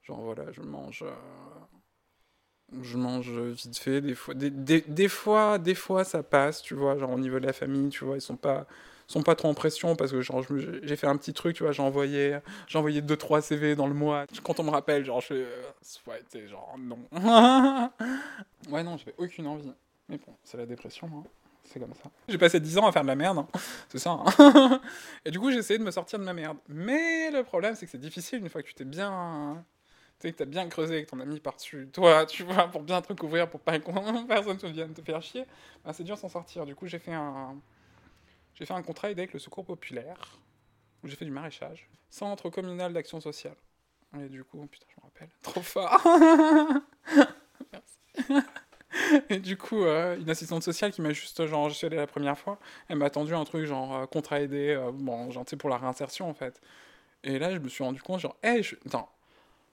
[0.03, 1.03] Genre, voilà, je mange.
[2.81, 7.11] Je mange vite fait, des fois, des, fois, des fois ça passe, tu vois, genre
[7.11, 8.67] au niveau de la famille, tu vois, ils sont pas,
[9.07, 10.43] sont pas trop en pression parce que genre
[10.83, 13.87] j'ai fait un petit truc, tu vois, j'ai envoyé, j'ai envoyé deux trois CV dans
[13.87, 14.25] le mois.
[14.43, 15.63] Quand on me rappelle, genre je fais, euh,
[16.07, 16.99] ouais, genre non.
[18.69, 19.71] ouais non, j'avais aucune envie.
[20.09, 21.23] Mais bon, c'est la dépression, hein.
[21.63, 22.09] c'est comme ça.
[22.27, 23.47] J'ai passé 10 ans à faire de la merde, hein.
[23.87, 24.11] c'est ça.
[24.11, 24.81] Hein.
[25.25, 26.57] Et du coup, j'ai essayé de me sortir de ma merde.
[26.67, 29.65] Mais le problème, c'est que c'est difficile une fois que tu t'es bien
[30.19, 33.01] tu sais, que t'as bien creusé avec ton ami par-dessus toi, tu vois, pour bien
[33.01, 33.91] te recouvrir, pour pas que
[34.27, 35.45] personne ne vienne te faire chier,
[35.83, 36.65] ben, c'est dur de s'en sortir.
[36.65, 37.55] Du coup, j'ai fait un,
[38.55, 40.39] j'ai fait un contrat aidé avec le Secours Populaire,
[41.03, 41.87] où j'ai fait du maraîchage.
[42.09, 43.55] Centre communal d'action sociale.
[44.17, 46.01] Et du coup, putain, je me rappelle, trop fort
[47.71, 48.43] Merci.
[49.29, 52.07] Et du coup, euh, une assistante sociale qui m'a juste, genre, je suis allé la
[52.07, 55.51] première fois, elle m'a attendu un truc genre euh, contrat aidé, euh, bon, genre, tu
[55.51, 56.61] sais, pour la réinsertion en fait.
[57.23, 58.75] Et là, je me suis rendu compte, genre, hé, je...
[58.85, 59.09] attends,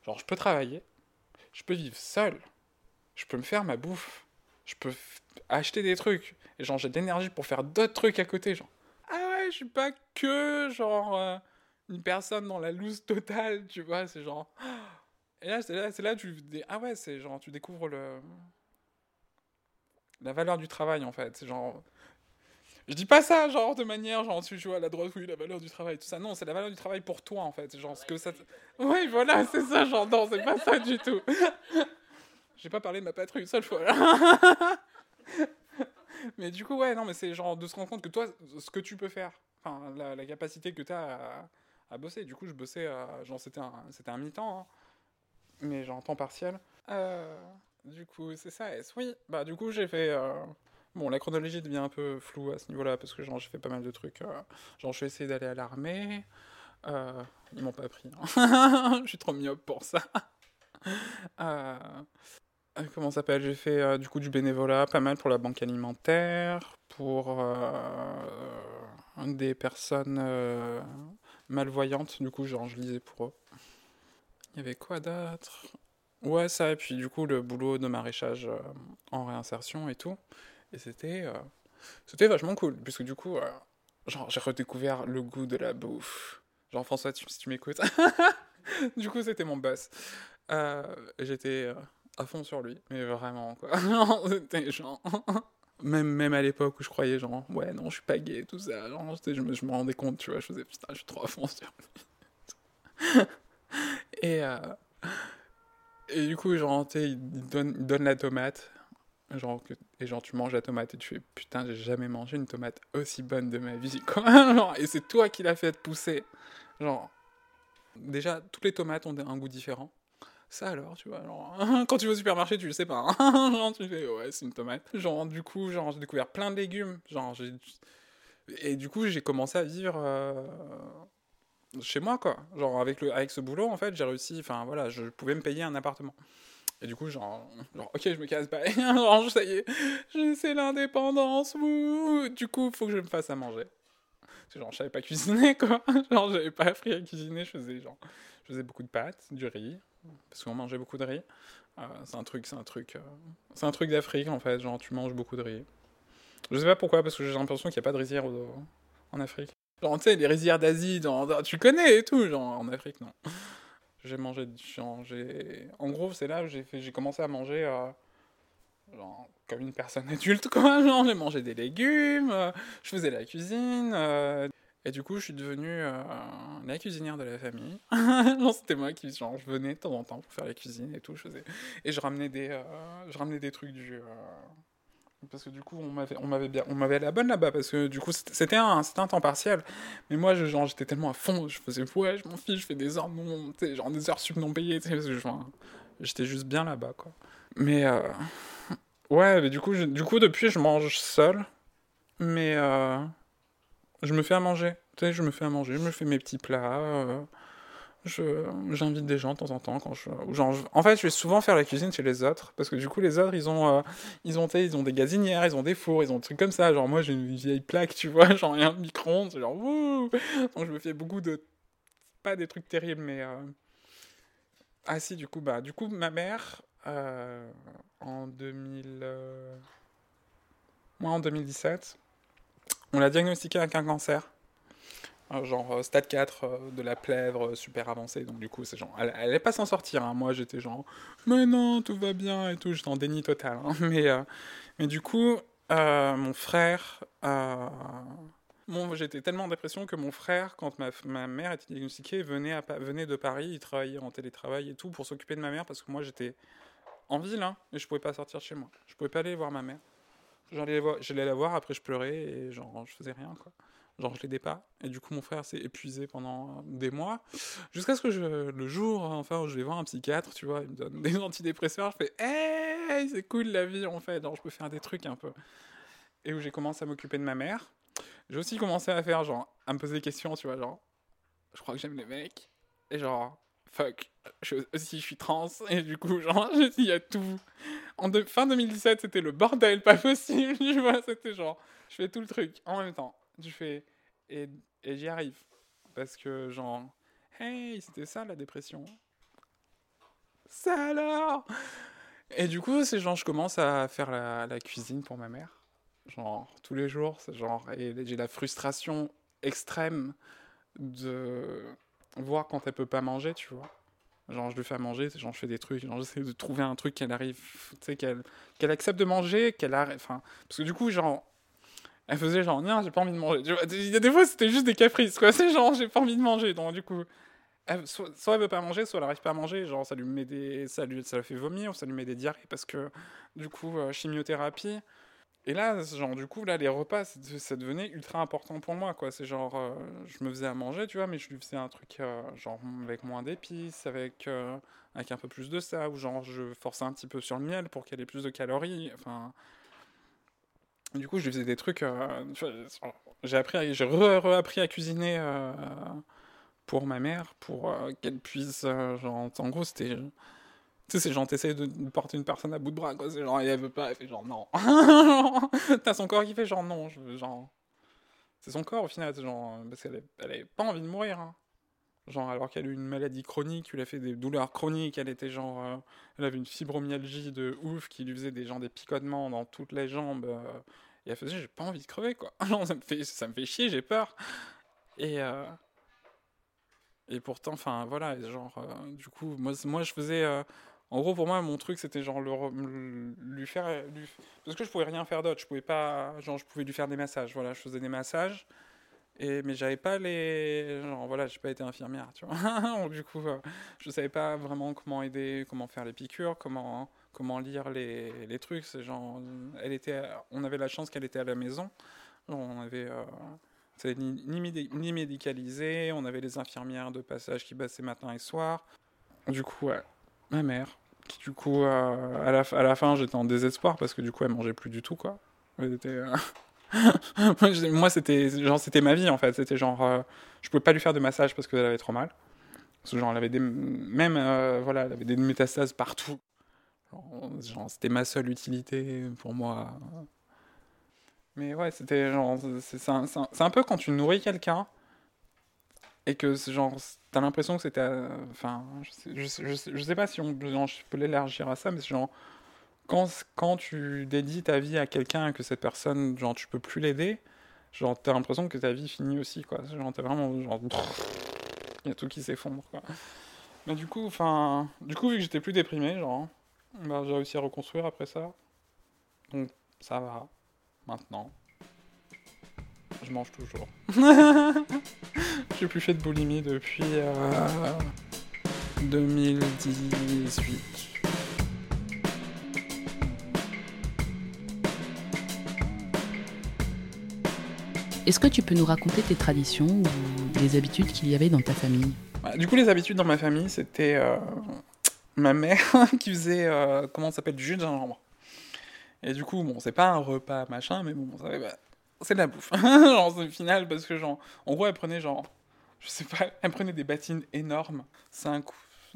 [0.04, 0.82] genre, je peux travailler,
[1.52, 2.40] je peux vivre seul,
[3.14, 4.26] je peux me faire ma bouffe,
[4.64, 4.92] je peux
[5.48, 8.68] acheter des trucs, et genre, j'ai de l'énergie pour faire d'autres trucs à côté, genre
[9.50, 11.38] je suis pas que genre euh,
[11.88, 14.52] une personne dans la loose totale, tu vois, c'est genre.
[15.42, 16.36] Et là, c'est là, là tu
[16.68, 18.20] ah ouais, c'est genre tu découvres le
[20.20, 21.82] la valeur du travail en fait, c'est genre
[22.88, 25.60] je dis pas ça genre de manière genre tu vois la droite oui la valeur
[25.60, 27.96] du travail tout ça non c'est la valeur du travail pour toi en fait genre
[27.96, 28.32] ce que ça
[28.78, 31.20] oui voilà c'est ça genre non c'est pas ça du tout
[32.56, 34.78] j'ai pas parlé de ma patrie une seule fois là
[36.38, 38.26] mais du coup, ouais, non, mais c'est genre de se rendre compte que toi,
[38.58, 41.48] ce que tu peux faire, enfin, la, capacité que tu as à,
[41.90, 42.24] à, bosser.
[42.24, 42.88] Du coup, je bossais,
[43.24, 43.72] genre, c'était un,
[44.06, 44.66] un mi-temps, hein,
[45.60, 46.58] mais genre temps partiel.
[46.88, 47.36] Euh,
[47.84, 49.14] du coup, c'est ça, oui.
[49.28, 50.10] Bah, du coup, j'ai fait.
[50.10, 50.44] Euh...
[50.94, 53.58] Bon, la chronologie devient un peu floue à ce niveau-là, parce que genre, j'ai fait
[53.58, 54.22] pas mal de trucs.
[54.22, 54.40] Euh,
[54.78, 56.24] genre, je essayé d'aller à l'armée.
[56.86, 58.10] Euh, ils m'ont pas pris.
[58.36, 59.00] Hein.
[59.04, 60.00] je suis trop myope pour ça.
[61.40, 61.78] Euh,
[62.92, 63.40] comment ça s'appelle?
[63.40, 67.42] J'ai fait du coup du bénévolat, pas mal pour la banque alimentaire, pour
[69.16, 70.22] des personnes
[71.48, 73.32] malvoyantes, du coup, genre je lisais pour eux.
[74.52, 75.68] Il y avait quoi d'autre?
[76.20, 78.46] Ouais, ça, et puis du coup, le boulot de maraîchage
[79.10, 80.18] en réinsertion et tout.
[80.74, 81.32] Et c'était euh,
[82.06, 83.38] c'était vachement cool, puisque du coup,
[84.06, 86.42] genre j'ai redécouvert le goût de la bouffe.
[86.72, 87.80] Genre François, si tu m'écoutes.
[88.96, 89.88] du coup, c'était mon boss.
[91.18, 91.72] J'étais
[92.16, 93.70] à fond sur lui, mais vraiment, quoi.
[94.28, 95.00] C'était genre.
[95.82, 98.60] Même, même à l'époque où je croyais, genre, ouais, non, je suis pas gay, tout
[98.60, 98.88] ça.
[98.88, 101.24] Genre, je, me, je me rendais compte, tu vois, je faisais, putain, je suis trop
[101.24, 103.20] à fond sur lui.
[104.22, 104.56] et, euh,
[106.08, 108.70] et du coup, genre, tu il donne, il donne la tomate.
[109.38, 109.62] Genre,
[110.00, 112.80] et genre, tu manges la tomate et tu fais, putain, j'ai jamais mangé une tomate
[112.94, 114.74] aussi bonne de ma vie, quoi.
[114.78, 116.24] et c'est toi qui l'as fait pousser.
[116.80, 117.10] Genre,
[117.96, 119.92] déjà, toutes les tomates ont un goût différent
[120.54, 121.56] ça alors, tu vois, genre,
[121.88, 123.52] quand tu vas au supermarché, tu le sais pas, hein.
[123.52, 124.88] genre, tu fais, ouais, c'est une tomate.
[124.94, 127.52] Genre, du coup, genre, j'ai découvert plein de légumes, genre, j'ai...
[128.58, 130.46] Et du coup, j'ai commencé à vivre euh,
[131.80, 132.36] chez moi, quoi.
[132.56, 135.40] Genre, avec, le, avec ce boulot, en fait, j'ai réussi, enfin, voilà, je pouvais me
[135.40, 136.14] payer un appartement.
[136.84, 137.50] Et du coup, genre,
[137.94, 139.64] ok, je me casse pas, genre, ça y est,
[140.34, 141.56] c'est l'indépendance,
[142.36, 143.64] du coup, faut que je me fasse à manger.
[144.54, 145.82] Genre, je savais pas cuisiner, quoi.
[146.10, 147.96] Genre, j'avais pas appris à cuisiner, je faisais, genre,
[148.42, 149.80] je faisais beaucoup de pâtes, du riz,
[150.28, 151.22] parce qu'on mangeait beaucoup de riz.
[151.78, 153.00] Euh, c'est un truc, c'est un truc, euh,
[153.54, 154.60] c'est un truc d'Afrique en fait.
[154.60, 155.64] Genre, tu manges beaucoup de riz.
[156.50, 158.26] Je sais pas pourquoi, parce que j'ai l'impression qu'il n'y a pas de rizière
[159.10, 159.56] en Afrique.
[159.82, 161.00] Genre, tu sais, les rizières d'Asie,
[161.44, 163.10] tu connais et tout, genre, en Afrique, non.
[164.04, 164.46] J'ai mangé.
[165.78, 167.90] En gros, c'est là j'ai, fait, commencé à manger euh,
[168.92, 170.82] genre, comme une personne adulte, quoi.
[171.06, 173.92] J'ai mangé des légumes, euh, je faisais la cuisine.
[173.94, 174.48] euh,
[174.84, 175.80] et du coup, je suis devenue
[176.66, 177.78] la cuisinière de la famille.
[178.52, 181.00] c'était moi qui, genre, je venais de temps en temps pour faire la cuisine et
[181.00, 181.16] tout.
[181.16, 181.44] Je faisais...
[181.86, 182.60] Et je ramenais des,
[183.08, 183.98] je ramenais des trucs du.
[185.30, 188.00] Parce que du coup, on m'avait, bien, on m'avait la bonne là-bas parce que du
[188.00, 189.62] coup, c'était un, un temps partiel.
[190.10, 192.74] Mais moi, je, j'étais tellement à fond, je faisais ouais, je m'en fiche, je fais
[192.74, 194.80] des heures non, genre des heures sup non payées,
[196.00, 197.12] j'étais juste bien là-bas, quoi.
[197.56, 198.00] Mais euh,
[199.10, 201.44] ouais, mais du coup, du coup, depuis, je mange seul,
[202.20, 202.98] mais euh,
[204.02, 204.74] je me fais à manger.
[204.96, 206.78] Tu sais, je me fais à manger, je me fais mes petits plats.
[206.78, 207.22] euh,
[208.04, 211.40] j'invite des gens de temps en temps quand je, genre, en fait, je vais souvent
[211.40, 213.82] faire la cuisine chez les autres parce que du coup, les autres, ils ont, euh,
[214.24, 216.52] ils ont, ils ont des gazinières, ils ont des fours, ils ont des trucs comme
[216.52, 216.72] ça.
[216.72, 220.10] Genre moi, j'ai une vieille plaque, tu vois, genre un micro-ondes, genre wouh.
[220.56, 221.42] Donc je me fais beaucoup de,
[222.22, 223.36] pas des trucs terribles, mais euh,
[224.86, 227.50] ah si, du coup, bah, du coup, ma mère, euh,
[228.00, 229.56] en 2000, euh,
[231.00, 231.96] moi en 2017,
[232.92, 234.30] on l'a diagnostiqué avec un cancer.
[235.32, 238.64] Euh, Genre euh, stade 4 euh, de la plèvre euh, super avancée, donc du coup,
[238.64, 240.02] c'est genre, elle, elle allait pas s'en sortir.
[240.04, 240.14] hein.
[240.14, 240.84] Moi, j'étais genre,
[241.26, 243.58] mais non, tout va bien et tout, j'étais en déni total.
[243.64, 243.72] hein.
[243.80, 244.06] Mais,
[244.78, 245.38] mais du coup,
[245.70, 247.68] mon frère, euh,
[248.94, 253.06] j'étais tellement en dépression que mon frère, quand ma, ma mère était diagnostiquée, venait, venait
[253.06, 255.90] de Paris, il travaillait en télétravail et tout pour s'occuper de ma mère parce que
[255.90, 256.34] moi j'étais
[257.08, 258.70] en ville hein, et je pouvais pas sortir chez moi.
[258.86, 259.78] Je pouvais pas aller voir ma mère.
[260.52, 263.52] J'allais la voir, j'allais la voir, après je pleurais et genre je faisais rien quoi.
[263.98, 264.66] Genre je l'aidais pas.
[264.82, 267.22] Et du coup mon frère s'est épuisé pendant euh, des mois
[267.72, 270.70] jusqu'à ce que le jour enfin où je vais voir un psychiatre, tu vois, il
[270.70, 274.42] me donne des antidépresseurs, je fais hey c'est cool la vie en fait, genre je
[274.42, 275.32] peux faire des trucs un peu.
[276.24, 277.70] Et où j'ai commencé à m'occuper de ma mère.
[278.30, 280.80] J'ai aussi commencé à faire, genre, à me poser des questions, tu vois, genre,
[281.54, 282.48] je crois que j'aime les mecs,
[282.90, 283.38] et genre,
[283.70, 284.10] fuck,
[284.42, 287.38] je, aussi je suis trans, et du coup, genre, il y a tout.
[287.98, 292.20] En fin 2017, c'était le bordel, pas possible, tu vois, c'était genre, je fais tout
[292.20, 293.14] le truc en même temps.
[293.38, 293.84] Je fais,
[294.28, 294.48] et,
[294.82, 295.36] et j'y arrive.
[295.94, 296.88] Parce que, genre,
[297.40, 298.84] hey, c'était ça la dépression.
[300.48, 301.46] Ça alors?
[302.36, 305.60] Et du coup, c'est genre, je commence à faire la, cuisine pour ma mère
[306.06, 309.10] genre tous les jours c'est genre et j'ai la frustration
[309.42, 310.12] extrême
[310.78, 311.64] de
[312.18, 313.70] voir quand elle peut pas manger tu vois
[314.28, 316.62] genre je lui fais à manger genre je fais des trucs genre j'essaie de trouver
[316.62, 318.22] un truc qu'elle arrive tu sais qu'elle
[318.58, 321.24] qu'elle accepte de manger qu'elle arrête enfin parce que du coup genre
[322.06, 323.42] elle faisait genre non j'ai pas envie de manger.
[323.70, 325.32] Il y a des fois c'était juste des caprices quoi.
[325.32, 326.54] C'est genre j'ai pas envie de manger.
[326.54, 327.04] Donc du coup
[327.86, 329.66] soit, soit elle veut pas manger soit elle arrive pas à manger.
[329.66, 332.04] Genre ça lui met des ça lui ça la fait vomir ou ça lui met
[332.04, 332.90] des diarrhées parce que
[333.36, 334.80] du coup euh, chimiothérapie.
[335.46, 339.10] Et là, genre, du coup, là, les repas, ça devenait ultra important pour moi, quoi.
[339.10, 339.74] C'est genre, euh,
[340.06, 342.58] je me faisais à manger, tu vois, mais je lui faisais un truc, euh, genre,
[342.84, 344.26] avec moins d'épices, avec,
[344.94, 347.44] avec un peu plus de ça, ou genre, je forçais un petit peu sur le
[347.44, 349.34] miel pour qu'elle ait plus de calories, enfin...
[350.94, 352.24] Du coup, je faisais des trucs, euh,
[353.24, 355.52] j'ai appris, j'ai re- re-appris à cuisiner euh,
[356.66, 359.96] pour ma mère, pour euh, qu'elle puisse, genre, en gros, c'était...
[359.96, 363.10] Tu sais, c'est genre, t'essayes de porter une personne à bout de bras, quoi.
[363.10, 364.46] C'est genre, elle veut pas, elle fait genre, non.
[365.84, 367.48] T'as son corps qui fait genre, non, genre.
[368.40, 371.20] C'est son corps au final, genre, parce qu'elle avait- elle avait pas envie de mourir.
[371.20, 371.34] hein.
[372.06, 375.08] Genre, alors qu'elle a eu une maladie chronique, lui a fait des douleurs chroniques, elle
[375.08, 375.64] était genre.
[375.64, 375.76] euh,
[376.18, 379.72] elle avait une fibromyalgie de ouf qui lui faisait des, genre, des picotements dans toutes
[379.72, 380.26] les jambes.
[380.26, 380.42] euh,
[381.06, 382.32] et elle faisait, j'ai pas envie de crever, quoi.
[382.46, 384.16] Genre, ça me fait, chier, j'ai peur.
[384.98, 385.20] Et.
[385.22, 385.44] euh,
[387.08, 388.54] et pourtant, enfin, voilà, genre,
[388.96, 390.24] du coup, moi, moi je faisais.
[390.90, 393.84] en gros, pour moi, mon truc, c'était genre le, lui faire.
[394.44, 395.40] Parce que je pouvais rien faire d'autre.
[395.40, 396.18] Je pouvais pas.
[396.20, 397.34] Genre, je pouvais lui faire des massages.
[397.34, 398.46] Voilà, je faisais des massages.
[399.20, 400.80] Et, mais j'avais pas les.
[400.82, 402.34] Genre, voilà, j'ai pas été infirmière, tu vois.
[402.82, 403.38] Donc, du coup, euh,
[403.78, 408.38] je savais pas vraiment comment aider, comment faire les piqûres, comment, comment lire les, les
[408.40, 408.64] trucs.
[408.64, 409.20] C'est genre.
[409.62, 411.70] Elle était, on avait la chance qu'elle était à la maison.
[412.28, 412.88] On avait.
[412.90, 418.12] euh, ni, ni, médi- ni médicalisé, on avait les infirmières de passage qui passaient matin
[418.12, 418.64] et soir.
[419.28, 419.80] Du coup, ouais,
[420.30, 423.94] ma mère, qui du coup, euh, à, la, à la fin, j'étais en désespoir parce
[423.94, 425.18] que du coup, elle mangeait plus du tout, quoi.
[425.58, 426.14] Elle était, euh,
[427.72, 429.32] moi, c'était genre, c'était ma vie, en fait.
[429.34, 430.02] C'était genre, euh,
[430.42, 432.10] je pouvais pas lui faire de massage parce qu'elle avait trop mal.
[432.90, 436.20] Que genre, elle avait des, même, euh, voilà, elle avait des métastases partout.
[437.40, 439.78] Genre, c'était ma seule utilité pour moi.
[441.36, 443.04] Mais ouais, c'était genre, c'est un,
[443.40, 444.66] un- peu quand tu nourris quelqu'un
[446.06, 446.76] et que genre,
[447.10, 450.76] t'as l'impression que c'était, euh, enfin, je je, je sais- pas si on, genre, je
[450.90, 452.10] peux l'élargir à ça, mais genre,
[452.86, 456.58] quand, quand tu dédies ta vie à quelqu'un et que cette personne, genre, tu peux
[456.58, 457.18] plus l'aider,
[457.72, 459.60] genre, t'as l'impression que ta vie finit aussi, quoi.
[459.64, 460.60] Genre, t'as vraiment, genre,
[461.84, 462.82] il y a tout qui s'effondre, quoi.
[463.66, 466.28] Mais du coup, enfin, du coup, vu que j'étais plus déprimé, genre,
[466.82, 468.32] bah, j'ai réussi à reconstruire après ça.
[469.30, 469.48] Donc
[469.80, 470.28] ça va,
[470.86, 471.30] maintenant.
[473.02, 473.66] Je mange toujours.
[475.58, 477.72] J'ai plus fait de boulimie depuis euh,
[478.82, 480.93] 2018.
[488.06, 489.82] Est-ce que tu peux nous raconter tes traditions ou
[490.38, 491.94] les habitudes qu'il y avait dans ta famille?
[492.22, 494.18] Bah, Du coup, les habitudes dans ma famille, c'était euh,
[495.16, 495.58] ma mère
[496.00, 497.98] qui faisait, euh, comment ça s'appelle, du jus de gingembre.
[499.02, 501.56] Et du coup, bon, c'est pas un repas machin, mais bon, bah,
[502.02, 502.50] c'est de la bouffe.
[502.62, 505.24] genre, c'est final, parce que, genre, en gros, elle prenait, genre,
[505.80, 508.44] je sais pas, elle prenait des bâtines énormes, 5,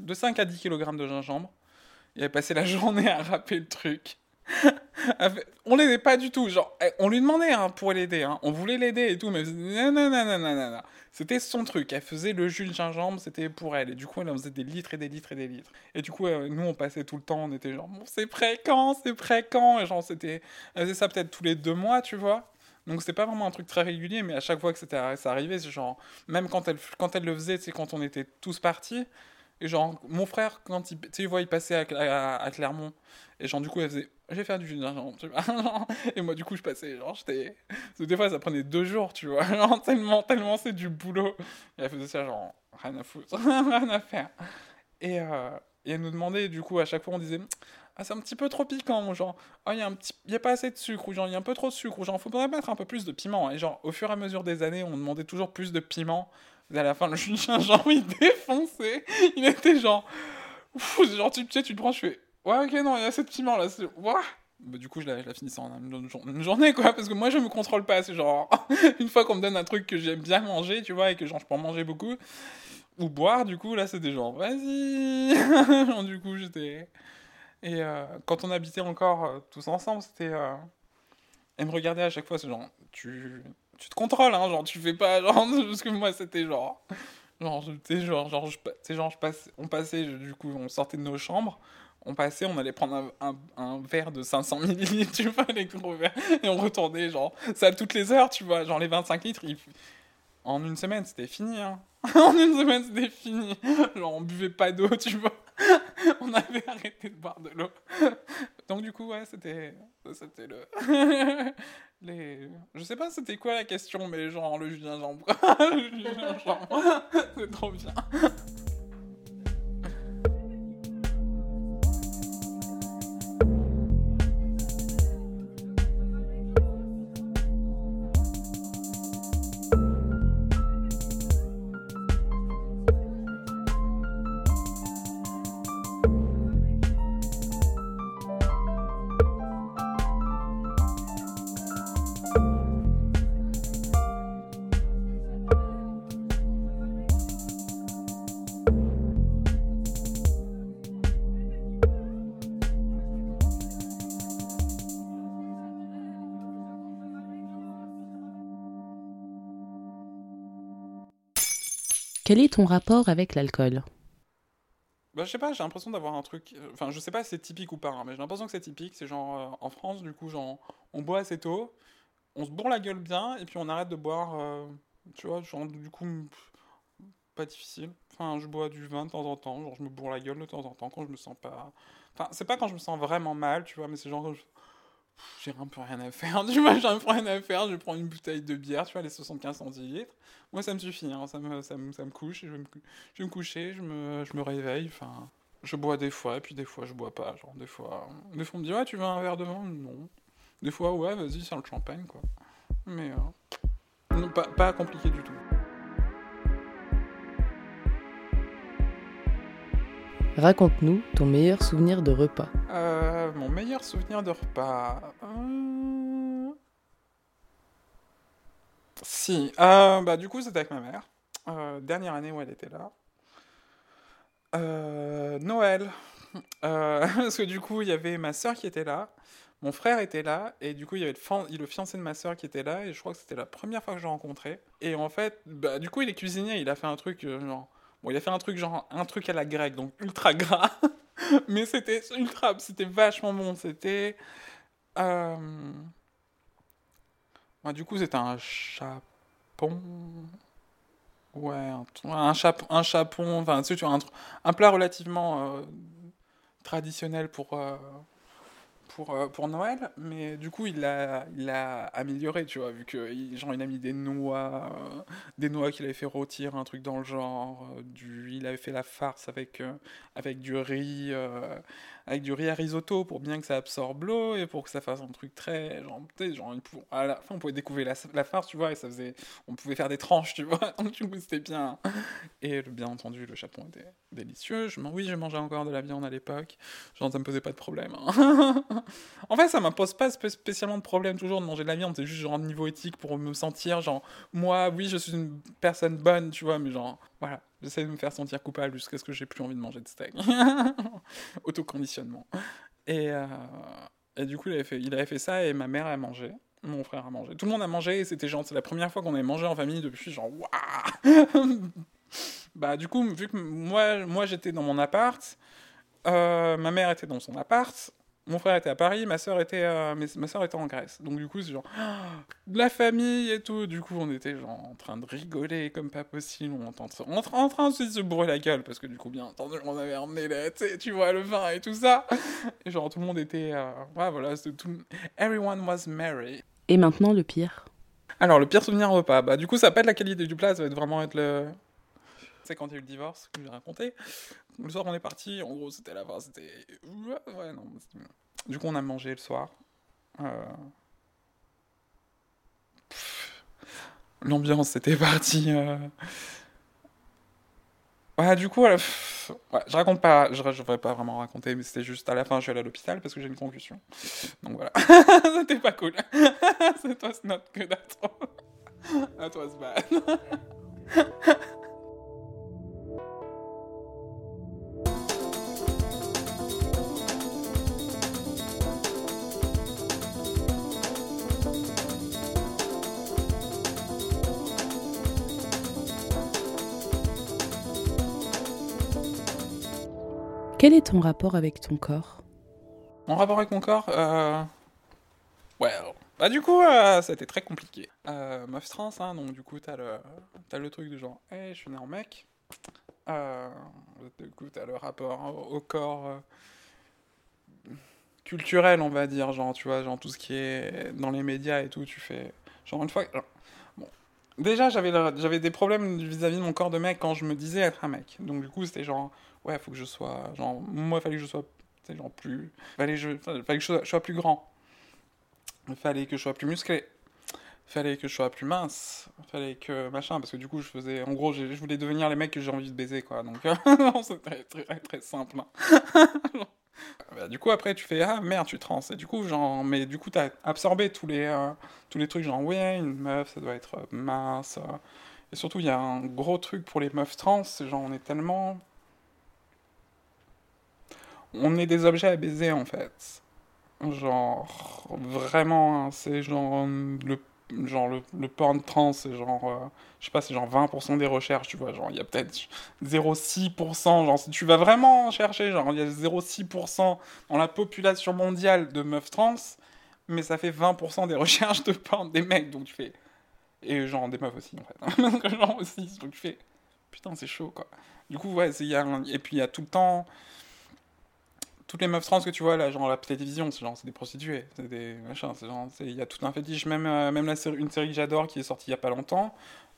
[0.00, 1.50] de 5 à 10 kg de gingembre,
[2.14, 4.18] et elle passait la journée à râper le truc.
[5.64, 8.38] On l'aidait pas du tout, genre, elle- on lui demandait hein, pour l'aider, hein.
[8.42, 9.44] on voulait l'aider et tout, mais.
[11.12, 14.20] C'était son truc, elle faisait le jus de gingembre, c'était pour elle, et du coup
[14.20, 15.70] elle en faisait des litres et des litres et des litres.
[15.94, 18.28] Et du coup, euh, nous on passait tout le temps, on était genre, bon, c'est
[18.64, 19.16] quand, c'est
[19.50, 20.42] quand, et genre c'était,
[20.74, 22.52] elle faisait ça peut-être tous les deux mois, tu vois.
[22.86, 25.30] Donc c'était pas vraiment un truc très régulier, mais à chaque fois que c'était, ça
[25.32, 28.58] arrivait, c'est genre, même quand elle, quand elle le faisait, c'est quand on était tous
[28.60, 29.04] partis,
[29.60, 32.92] et genre, mon frère, quand il, tu sais, il passait à, Clermont,
[33.40, 35.86] et genre, du coup, elle faisait, je vais faire du jus vois.
[36.16, 37.56] et moi, du coup, je passais, genre, j'étais.
[37.98, 39.42] Des fois, ça prenait deux jours, tu vois.
[39.54, 41.34] Genre, tellement, tellement c'est du boulot.
[41.78, 44.30] Et elle faisait ça, genre, rien à foutre, rien à faire.
[45.00, 45.50] Et, euh,
[45.84, 47.40] et elle nous demandait, du coup, à chaque fois, on disait,
[47.96, 49.90] ah, c'est un petit peu trop piquant, genre, ah, il y a
[50.26, 51.72] y a pas assez de sucre, ou genre, il y a un peu trop de
[51.72, 53.50] sucre, ou genre, faudrait mettre un peu plus de piment.
[53.50, 56.30] Et genre, au fur et à mesure des années, on demandait toujours plus de piment.
[56.74, 59.04] À la fin, le de gingembre, il défonçait.
[59.36, 60.06] Il était genre,
[60.74, 63.08] Ouf, genre, tu, sais, tu le prends, je fais, ouais, ok, non, il y a
[63.08, 64.20] assez de piment là, ouah.
[64.60, 67.14] Bah, du coup, je la, je finissais en une, jour- une journée, quoi, parce que
[67.14, 68.02] moi, je me contrôle pas.
[68.02, 68.50] C'est genre,
[69.00, 71.26] une fois qu'on me donne un truc que j'aime bien manger, tu vois, et que
[71.26, 72.14] genre, je peux en manger beaucoup,
[72.98, 75.34] ou boire, du coup, là, c'était genre, vas-y.
[75.88, 76.88] Genre, du coup, j'étais.
[77.62, 80.28] Et euh, quand on habitait encore euh, tous ensemble, c'était.
[80.32, 80.54] euh,
[81.56, 83.42] Elle me regardait à chaque fois, c'est genre, tu,
[83.78, 86.80] tu te contrôles, hein, genre, tu fais pas, genre, parce que moi, c'était genre.
[87.40, 91.02] Genre, tu genre, genre, je, genre, je passe, on passait, du coup, on sortait de
[91.02, 91.58] nos chambres,
[92.04, 95.66] on passait, on allait prendre un, un, un verre de 500 millilitres, tu vois, les
[95.66, 99.22] gros verres, et on retournait, genre, ça toutes les heures, tu vois, genre les 25
[99.22, 99.56] litres, il-
[100.48, 101.78] en une semaine, c'était fini, hein.
[102.14, 103.54] en une semaine, c'était fini.
[103.94, 105.34] Genre, on buvait pas d'eau, tu vois.
[106.22, 107.68] on avait arrêté de boire de l'eau.
[108.66, 109.74] Donc, du coup, ouais, c'était,
[110.12, 110.60] c'était le,
[112.02, 115.26] les, je sais pas c'était quoi la question, mais genre, le jus de gingembre.
[115.60, 117.02] le gingembre.
[117.36, 117.92] c'est trop bien.
[162.28, 163.82] Quel est ton rapport avec l'alcool?
[165.14, 166.54] Bah, je sais pas, j'ai l'impression d'avoir un truc.
[166.56, 168.52] euh, Enfin, je sais pas si c'est typique ou pas, hein, mais j'ai l'impression que
[168.52, 168.94] c'est typique.
[168.94, 170.58] C'est genre, euh, en France, du coup, genre,
[170.92, 171.74] on boit assez tôt,
[172.36, 174.38] on se bourre la gueule bien, et puis on arrête de boire.
[174.40, 174.66] euh,
[175.16, 176.06] tu vois, genre, du coup,
[177.34, 177.92] pas difficile.
[178.12, 180.38] Enfin, je bois du vin de temps en temps, genre, je me bourre la gueule
[180.38, 181.72] de temps en temps quand je me sens pas.
[182.14, 184.34] Enfin, c'est pas quand je me sens vraiment mal, tu vois, mais c'est genre.
[185.42, 187.76] J'ai un peu rien à faire, tu vois, j'ai un peu rien à faire, je
[187.76, 190.14] prends une bouteille de bière, tu vois, les 75 centilitres.
[190.52, 192.64] Moi, ça me suffit, hein, ça, me, ça, me, ça me couche, je vais me,
[193.14, 195.28] je me coucher, je me, je me réveille, enfin,
[195.62, 198.44] je bois des fois, et puis des fois, je bois pas, genre, des fois, des
[198.44, 199.64] fois, on me dit, ouais, tu veux un verre de vin?
[199.64, 200.08] Non.
[200.62, 202.20] Des fois, ouais, vas-y, c'est le champagne, quoi.
[202.86, 205.57] Mais, euh, non, pas, pas compliqué du tout.
[210.38, 212.48] Raconte-nous ton meilleur souvenir de repas.
[212.70, 215.00] Euh, mon meilleur souvenir de repas.
[215.24, 216.52] euh,
[219.02, 219.52] Si.
[219.58, 221.02] euh, bah, du coup, c'était avec ma mère.
[221.82, 222.92] Dernière année où elle était là.
[225.40, 225.90] Noël.
[226.60, 229.08] Parce que du coup, il y avait ma soeur qui était là.
[229.62, 230.54] Mon frère était là.
[230.60, 232.86] Et du coup, il y avait le, le fiancé de ma soeur qui était là.
[232.86, 234.60] Et je crois que c'était la première fois que je l'ai rencontré.
[234.80, 236.58] Et en fait, bah, du coup, il est cuisinier.
[236.60, 237.68] Il a fait un truc genre.
[238.02, 238.86] Bon, il a fait un truc genre.
[238.90, 240.70] Un truc à la grecque, donc ultra gras.
[241.48, 243.54] Mais c'était ultra, c'était vachement bon.
[243.54, 244.16] C'était.
[244.98, 245.36] euh,
[247.72, 249.80] du coup, c'était un chapon.
[251.34, 253.40] Ouais, un, un, chap, un chapon.
[253.40, 253.98] Enfin, tu vois, un,
[254.44, 255.62] un plat relativement euh,
[256.64, 257.76] traditionnel pour, euh,
[258.88, 262.84] pour, euh, pour Noël, mais du coup, il l'a il a amélioré, tu vois, vu
[262.84, 265.02] que genre, il a mis des noix, euh,
[265.38, 268.56] des noix qu'il avait fait rôtir, un truc dans le genre, euh, du, il avait
[268.56, 269.62] fait la farce avec,
[270.14, 271.12] avec du riz,
[272.08, 274.80] avec du riz à risotto pour bien que ça absorbe l'eau et pour que ça
[274.80, 276.54] fasse un truc très, genre, sais, genre,
[276.90, 279.14] à la fin, on pouvait découvrir la, farce, tu vois, et ça faisait,
[279.46, 281.78] on pouvait faire des tranches, tu vois, donc du coup, c'était bien.
[282.40, 284.68] Et bien entendu, le chapon était délicieux.
[284.68, 286.56] Je, oui, je mangeais encore de la viande à l'époque.
[286.94, 287.94] Genre, ça me posait pas de problème.
[287.94, 288.64] hein.
[289.28, 291.94] en fait, ça m'impose pas spé- spécialement de problème toujours de manger de la viande.
[291.94, 294.02] C'est juste genre niveau éthique pour me sentir genre,
[294.32, 297.40] moi, oui, je suis une personne bonne, tu vois, mais genre, voilà.
[297.60, 299.88] J'essaie de me faire sentir coupable jusqu'à ce que j'ai plus envie de manger de
[299.88, 300.14] steak.
[301.44, 302.26] Autoconditionnement.
[302.86, 303.26] Et, euh,
[304.16, 306.32] et du coup, il avait, fait, il avait fait ça et ma mère a mangé.
[306.62, 307.34] Mon frère a mangé.
[307.36, 309.46] Tout le monde a mangé et c'était genre, c'est la première fois qu'on avait mangé
[309.46, 311.70] en famille depuis genre, waouh!
[312.54, 315.38] Bah, du coup, vu que moi, moi j'étais dans mon appart,
[316.06, 317.92] euh, ma mère était dans son appart,
[318.28, 321.00] mon frère était à Paris, ma soeur était, euh, ma soeur était en Grèce.
[321.02, 321.64] Donc, du coup, c'est genre,
[322.46, 323.66] de la famille et tout.
[323.66, 326.54] Du coup, on était genre en train de rigoler comme pas possible.
[326.60, 328.86] On était en train, en train- en train de se bourrer la gueule parce que,
[328.86, 332.06] du coup, bien entendu, on avait emmené la, tu vois, le vin et tout ça.
[332.64, 334.70] Et genre, tout le monde était, euh, ouais, voilà, c'était tout.
[335.16, 336.42] Everyone was merry.
[336.68, 337.64] Et maintenant, le pire?
[338.20, 340.36] Alors, le pire souvenir repas, bah, du coup, ça va pas être la qualité du
[340.36, 341.46] plat, ça va être vraiment être le.
[342.48, 343.94] C'est quand il y a eu le divorce que j'ai raconté.
[344.58, 346.50] Le soir, on est parti, en gros, c'était la fin, c'était.
[346.82, 347.66] Ouais, non.
[348.46, 349.50] Du coup, on a mangé le soir.
[350.20, 350.46] Euh,
[354.22, 355.50] L'ambiance, c'était parti.
[355.50, 355.76] euh,
[358.16, 362.08] Ouais, du coup, à je raconte pas, je, devrais pas vraiment raconter, mais c'était juste
[362.08, 363.78] à la fin, je suis allé à l'hôpital parce que j'ai une concussion.
[364.42, 364.72] Donc voilà,
[365.38, 365.92] c'était pas cool.
[367.24, 369.06] Not good at all.
[369.18, 369.52] That was
[390.58, 392.24] Quel est ton rapport avec ton corps?
[393.06, 394.42] Mon rapport avec mon corps, euh...
[395.60, 397.88] well, bah du coup, euh, ça a été très compliqué.
[398.08, 399.98] Euh, meuf trans, hein, donc du coup, t'as le,
[400.48, 402.26] t'as le truc de genre, hey, je suis né en mec.
[403.08, 403.48] Euh,
[404.18, 407.70] du coup, t'as le rapport au, corps euh,
[408.24, 411.62] culturel, on va dire, genre, tu vois, genre tout ce qui est dans les médias
[411.62, 412.32] et tout, tu fais,
[412.64, 413.04] genre une fois,
[413.76, 413.86] bon,
[414.38, 417.84] déjà j'avais des problèmes vis-à-vis de mon corps de mec quand je me disais être
[417.84, 418.16] un mec.
[418.18, 419.12] Donc du coup, c'était genre,
[419.44, 421.44] ouais, faut que je sois, genre, moi, il fallait que je sois
[421.94, 424.50] genre plus fallait je fallait que je sois, plus grand.
[425.76, 426.84] Fallait que je sois plus musclé.
[427.66, 429.08] Fallait que je sois plus mince.
[429.30, 432.16] Fallait que machin parce que du coup je faisais en gros je, voulais devenir les
[432.16, 433.22] mecs que j'ai envie de baiser quoi.
[433.22, 436.08] Donc non, c'est très, très très simple hein.
[437.16, 439.84] Bah, du coup après tu fais ah merde tu trans et du coup genre mais
[439.84, 441.50] du coup t'as absorbé tous les euh,
[441.90, 444.76] tous les trucs genre ouais une meuf ça doit être euh, mince euh.
[445.32, 447.98] et surtout il y a un gros truc pour les meufs trans genre on est
[447.98, 448.60] tellement
[451.34, 453.22] on est des objets à baiser en fait.
[453.80, 454.48] Genre,
[454.90, 457.20] vraiment, hein, c'est genre le,
[457.64, 459.68] genre le, le porn trans, c'est genre, euh,
[460.00, 461.72] je sais pas, c'est genre 20% des recherches, tu vois.
[461.72, 462.48] Genre, il y a peut-être
[462.82, 464.04] 0,6%.
[464.04, 466.98] Genre, si tu vas vraiment chercher, genre, il y a 0,6%
[467.28, 469.36] dans la population mondiale de meufs trans,
[470.08, 472.92] mais ça fait 20% des recherches de porn des mecs, donc tu fais.
[473.62, 475.28] Et genre, des meufs aussi, en fait.
[475.38, 476.38] genre aussi, donc tu fais.
[476.90, 477.66] Putain, c'est chaud, quoi.
[478.10, 480.06] Du coup, ouais, il y a et puis il y a tout le temps
[481.68, 483.92] toutes les meufs trans que tu vois là, genre la télévision, c'est genre c'est des
[483.92, 487.26] prostituées, c'est des machins, c'est genre il y a tout un fétiche, même euh, même
[487.26, 489.34] la série, une série que j'adore qui est sortie il y a pas longtemps,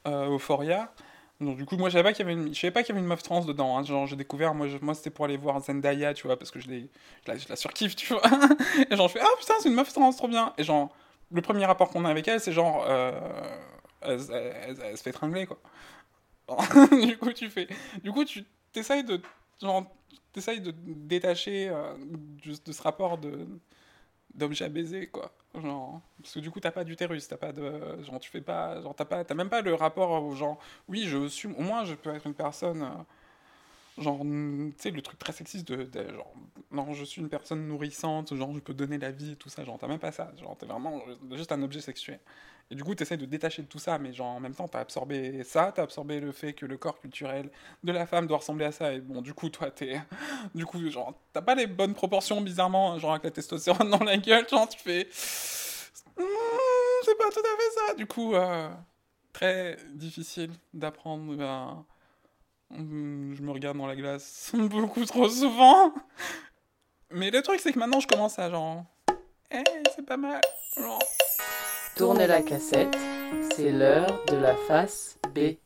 [0.08, 0.92] euh, Euphoria.
[1.40, 3.08] Donc du coup moi je savais pas qu'il y savais pas qu'il y avait une
[3.08, 3.84] meuf trans dedans, hein.
[3.84, 6.66] genre j'ai découvert moi moi c'était pour aller voir Zendaya, tu vois, parce que je
[6.70, 8.22] je la, la surkiffe, tu vois.
[8.90, 10.52] Et genre je fais ah putain c'est une meuf trans trop bien.
[10.58, 10.90] Et genre
[11.32, 13.12] le premier rapport qu'on a avec elle c'est genre euh,
[14.02, 14.20] elle-
[14.84, 15.58] elle se fait tringler quoi.
[17.06, 17.68] du coup tu fais
[18.02, 19.20] du coup tu t'essayes de
[19.62, 19.84] genre
[20.32, 21.94] t'essayes de détacher euh,
[22.44, 23.46] de, ce rapport de
[24.34, 25.32] d'objet à baiser quoi.
[25.60, 28.80] Genre parce que du coup t'as pas d'utérus t'as pas de genre tu fais pas
[28.80, 30.58] genre t'as pas t'as même pas le rapport genre
[30.88, 33.02] oui je suis au moins je peux être une personne euh,
[34.00, 36.32] genre tu sais le truc très sexiste de, genre
[36.72, 39.78] non je suis une personne nourrissante genre je peux donner la vie tout ça genre
[39.78, 41.00] t'as même pas ça genre t'es vraiment
[41.32, 42.20] juste un objet sexuel.
[42.72, 44.80] Et du coup t'essayes de détacher de tout ça mais genre en même temps t'as
[44.80, 47.50] absorbé ça t'as absorbé le fait que le corps culturel
[47.84, 50.00] de la femme doit ressembler à ça et bon du coup toi t'es
[50.54, 54.16] du coup genre t'as pas les bonnes proportions bizarrement genre avec la testostérone dans la
[54.16, 55.08] gueule genre tu fais
[56.20, 57.94] Hmm, c'est pas tout à fait ça.
[57.94, 58.68] Du coup euh,
[59.32, 61.84] très difficile d'apprendre Hmm,
[62.72, 65.92] je me regarde dans la glace beaucoup trop souvent
[67.10, 68.84] mais le truc c'est que maintenant je commence à genre
[69.50, 69.64] Eh,
[69.96, 70.40] c'est pas mal.
[70.76, 71.02] Genre.
[71.96, 72.96] Tournez la cassette,
[73.52, 75.56] c'est l'heure de la face B.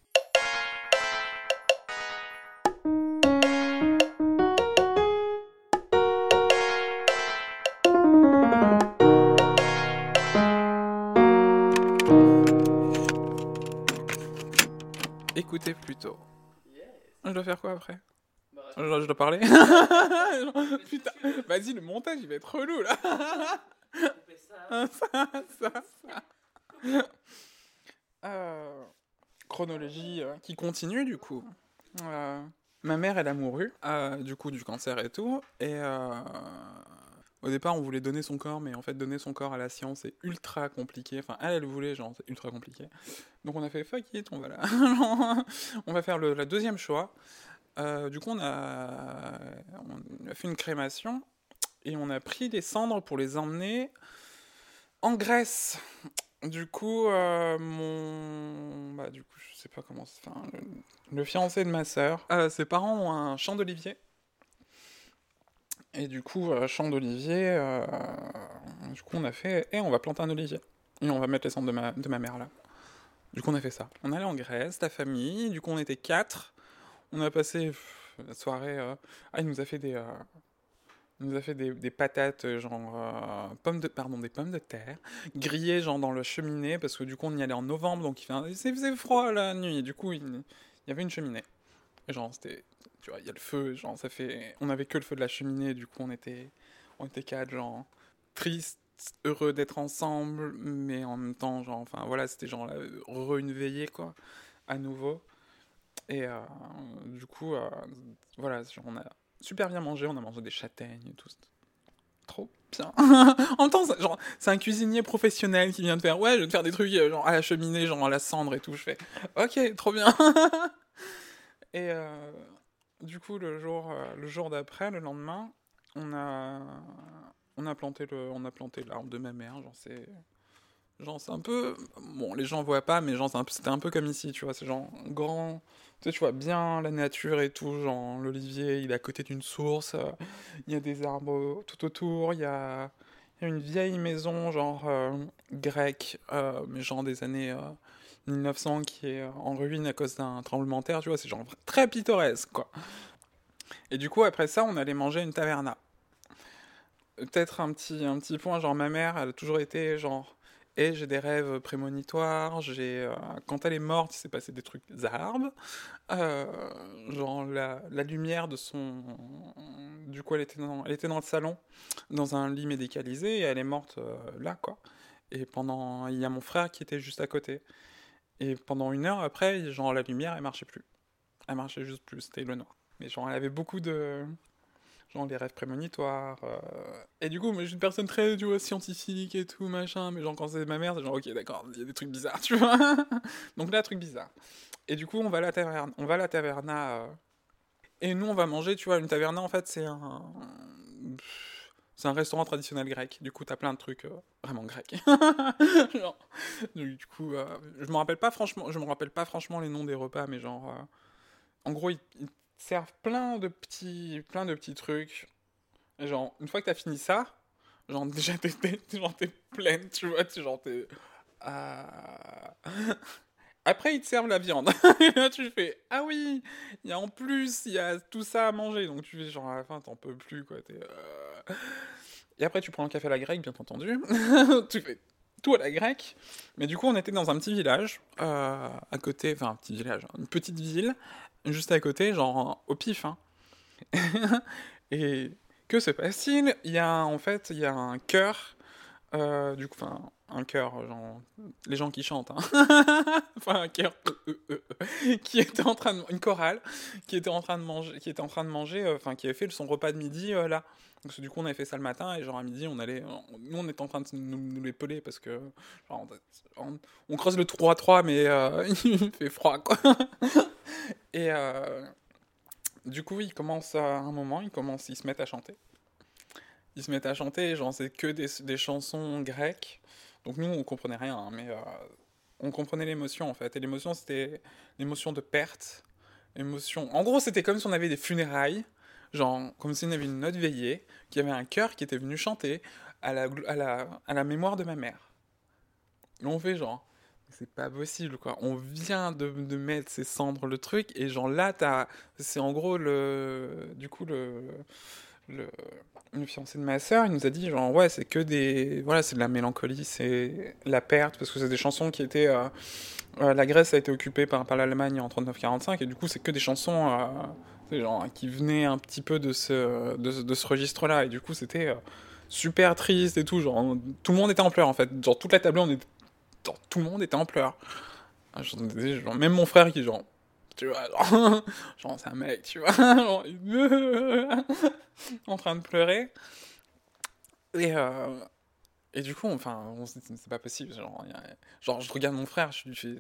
[17.44, 17.98] dois faire quoi après
[18.76, 19.38] je, je dois parler
[20.88, 21.10] Putain,
[21.46, 22.96] vas-y, le montage il va être relou là.
[24.90, 25.26] ça,
[25.60, 25.72] ça,
[26.02, 27.10] ça.
[28.24, 28.84] Euh,
[29.48, 31.44] chronologie euh, qui continue du coup.
[32.02, 32.42] Euh,
[32.82, 35.74] ma mère elle a mouru, euh, du coup du cancer et tout, et
[37.44, 39.68] au départ on voulait donner son corps, mais en fait donner son corps à la
[39.68, 41.18] science c'est ultra compliqué.
[41.18, 42.88] Enfin elle elle voulait genre c'est ultra compliqué.
[43.44, 44.60] Donc on a fait fuck it, on va là,
[45.86, 47.14] on va faire le la deuxième choix.
[47.78, 49.38] Euh, du coup, on a,
[49.78, 51.22] on fait une crémation
[51.84, 53.90] et on a pris les cendres pour les emmener
[55.02, 55.78] en Grèce.
[56.42, 58.94] Du coup, euh, mon.
[58.94, 60.02] Bah, du coup, je sais pas comment.
[60.02, 60.60] Enfin, le,
[61.16, 63.96] le fiancé de ma sœur, euh, ses parents ont un champ d'olivier.
[65.94, 67.86] Et du coup, euh, champ d'olivier, euh,
[68.92, 69.68] du coup, on a fait.
[69.72, 70.60] Et on va planter un olivier.
[71.00, 72.48] Et on va mettre les cendres de ma, de ma mère là.
[73.32, 73.88] Du coup, on a fait ça.
[74.02, 75.50] On allait en Grèce, la famille.
[75.50, 76.52] Du coup, on était quatre.
[77.12, 77.72] On a passé
[78.26, 78.78] la soirée.
[78.78, 78.94] euh,
[79.32, 80.00] Ah, il nous a fait des.
[81.20, 83.52] Il nous a fait des, des patates, genre.
[83.62, 83.88] pommes de.
[83.88, 84.98] Pardon, des pommes de terre.
[85.36, 86.78] Grillées, genre dans le cheminée.
[86.78, 88.02] Parce que du coup, on y allait en novembre.
[88.02, 89.82] Donc, il faisait froid la nuit.
[89.82, 91.44] Du coup, il, il y avait une cheminée.
[92.08, 92.64] Et genre, c'était.
[93.04, 93.74] Tu vois, il y a le feu.
[93.74, 94.56] Genre, ça fait.
[94.62, 95.74] On avait que le feu de la cheminée.
[95.74, 96.50] Du coup, on était.
[96.98, 97.84] On était quatre, genre.
[98.34, 98.78] Tristes,
[99.26, 100.54] heureux d'être ensemble.
[100.54, 101.80] Mais en même temps, genre.
[101.80, 102.66] Enfin, voilà, c'était genre.
[102.66, 102.76] là,
[103.06, 104.14] Heureux une veillée, quoi.
[104.68, 105.22] À nouveau.
[106.08, 106.40] Et euh,
[107.04, 107.68] du coup, euh,
[108.38, 109.04] voilà, on a
[109.40, 111.28] super bien mangé, on a mangé des châtaignes tout.
[112.26, 112.90] Trop bien.
[113.58, 116.52] en temps, genre, c'est un cuisinier professionnel qui vient de faire, ouais, je vais te
[116.52, 118.72] faire des trucs euh, genre à la cheminée, genre à la cendre et tout.
[118.72, 118.98] Je fais,
[119.36, 120.14] ok, trop bien.
[123.04, 125.50] du coup, le jour, euh, le jour d'après, le lendemain,
[125.96, 126.60] on a,
[127.56, 129.60] on a planté le, on a planté l'arbre de ma mère.
[129.62, 130.08] Genre, c'est,
[131.00, 131.76] genre, c'est un peu,
[132.16, 134.66] bon, les gens voient pas, mais genre, c'était un peu comme ici, tu vois, c'est
[134.66, 135.62] genre grand.
[136.00, 139.94] Tu vois bien la nature et tout, genre l'olivier, il est à côté d'une source,
[139.94, 140.10] euh,
[140.66, 142.90] il y a des arbres tout autour, il y a,
[143.40, 145.16] une vieille maison, genre euh,
[145.52, 146.18] grecque,
[146.68, 147.56] mais genre des années
[148.26, 151.28] 1900 qui est euh, en ruine à cause d'un tremblement de terre, tu vois, c'est
[151.28, 152.70] genre très pittoresque, quoi.
[153.90, 155.76] Et du coup, après ça, on allait manger une taverna.
[157.16, 160.36] Peut-être un petit, un petit point, genre ma mère, elle a toujours été genre
[160.76, 163.04] et j'ai des rêves prémonitoires, j'ai...
[163.04, 163.14] euh,
[163.46, 165.52] quand elle est morte, il s'est passé des trucs zarbes.
[166.10, 166.46] Euh,
[167.10, 169.04] genre la, la lumière de son...
[170.08, 171.56] Du coup, elle était, dans, elle était dans le salon,
[172.10, 174.00] dans un lit médicalisé, et elle est morte
[174.40, 174.78] là, quoi.
[175.30, 176.08] Et pendant...
[176.08, 177.62] Il y a mon frère qui était juste à côté.
[178.40, 180.84] Et pendant une heure après, genre la lumière, elle marchait plus.
[181.48, 182.76] Elle marchait juste plus, c'était le noir.
[183.00, 184.24] Mais genre, elle avait beaucoup de...
[185.10, 186.38] Genre les rêves prémonitoires.
[186.44, 186.58] euh,
[187.20, 190.10] Et du coup, moi, je suis une personne très, tu vois, scientifique et tout, machin.
[190.10, 192.10] Mais genre, quand c'est ma mère, c'est genre, ok, d'accord, il y a des trucs
[192.10, 192.76] bizarres, tu vois.
[193.56, 194.30] Donc là, truc bizarre.
[194.88, 196.96] Et du coup, on va à la taverne, on va la taverna.
[197.02, 197.06] euh,
[198.00, 200.22] Et nous, on va manger, tu vois, une taverna, en fait, c'est un...
[201.96, 203.18] C'est un restaurant traditionnel grec.
[203.20, 204.10] Du coup, t'as plein de trucs euh,
[204.42, 204.94] vraiment grecs.
[206.74, 207.46] du coup, euh,
[207.78, 210.40] je me rappelle pas franchement, je me rappelle pas franchement les noms des repas, mais
[210.40, 210.82] genre, euh,
[211.64, 212.28] en gros, ils, ils
[212.58, 215.28] servent plein de petits, plein de petits trucs.
[215.98, 217.26] Et genre, une fois que t'as fini ça,
[217.88, 218.78] genre déjà t'es, t'es-
[219.52, 220.86] pleine, tu vois, tu genre t'es.
[223.66, 224.70] Après, ils te servent la viande.
[225.00, 226.42] Et là, tu fais Ah oui,
[226.84, 228.86] il y a en plus, il y a tout ça à manger.
[228.86, 230.60] Donc, tu fais genre à la fin, t'en peux plus, quoi.
[230.62, 230.78] t'es.
[232.38, 233.98] Et après, tu prends un café à la grecque, bien entendu.
[234.70, 234.98] tu fais
[235.42, 236.16] tout à la grecque.
[236.56, 239.76] Mais du coup, on était dans un petit village, euh, à côté, enfin, un petit
[239.76, 240.94] village, une petite ville,
[241.44, 243.04] juste à côté, genre au pif.
[243.04, 243.16] Hein.
[244.90, 245.30] Et
[245.68, 246.54] que se passe-t-il?
[246.64, 248.56] Il y a en fait, il y a un chœur,
[249.14, 251.20] euh, du coup, enfin, un chœur, genre
[251.66, 252.36] les gens qui chantent, hein.
[253.36, 253.94] enfin un chœur,
[254.28, 256.60] euh, euh, euh, qui était en train de, une chorale,
[257.06, 259.26] qui était en train de manger, qui était en train de manger, euh, enfin qui
[259.26, 260.64] avait fait son repas de midi euh, là.
[261.06, 263.04] Que du coup, on avait fait ça le matin et genre à midi, on allait,
[263.04, 265.38] on- nous on était en train de nous, nous les peler parce que
[265.86, 266.06] genre,
[266.56, 266.78] on,
[267.10, 269.76] on- creuse le 3-3 mais euh, il fait froid quoi.
[271.12, 271.84] et euh,
[272.86, 275.54] du coup, ils commencent à un moment, ils commencent, ils se mettent à chanter.
[276.76, 279.80] Ils se mettent à chanter, genre c'est que des, des chansons grecques.
[280.24, 281.56] Donc nous, on comprenait rien, hein, mais euh,
[282.40, 283.54] on comprenait l'émotion en fait.
[283.56, 284.40] Et l'émotion, c'était
[284.78, 285.84] l'émotion de perte.
[286.36, 286.94] L'émotion.
[286.94, 288.64] En gros, c'était comme si on avait des funérailles,
[289.12, 291.98] genre comme si on avait une autre veillée, qu'il y avait un chœur qui était
[291.98, 292.60] venu chanter
[293.02, 295.12] à la, à la, à la mémoire de ma mère.
[296.20, 296.84] Et on fait genre,
[297.30, 298.36] c'est pas possible quoi.
[298.40, 302.52] On vient de, de, mettre ces cendres le truc et genre là t'as, c'est en
[302.52, 304.42] gros le, du coup le,
[305.28, 305.46] le,
[306.26, 309.14] fiancé de ma sœur, il nous a dit genre ouais c'est que des, voilà c'est
[309.14, 312.44] de la mélancolie, c'est la perte parce que c'est des chansons qui étaient, euh,
[313.20, 316.20] euh, la Grèce a été occupée par, par l'Allemagne en 39-45 et du coup c'est
[316.20, 316.88] que des chansons
[317.72, 321.20] euh, genre qui venaient un petit peu de ce, de, ce registre là et du
[321.20, 321.74] coup c'était
[322.28, 325.32] super triste et tout genre tout le monde était en pleurs en fait genre toute
[325.32, 325.86] la table on était
[326.68, 327.56] tout le monde était en pleurs.
[328.40, 330.02] Genre, même mon frère qui, genre,
[330.56, 330.88] tu vois,
[331.78, 333.24] genre, c'est un mec, tu vois, genre,
[335.26, 336.12] en train de pleurer.
[337.54, 338.14] Et, euh,
[338.92, 340.72] et du coup, enfin, c'est pas possible.
[340.72, 341.04] Genre,
[341.60, 342.96] genre, je regarde mon frère, je lui fais,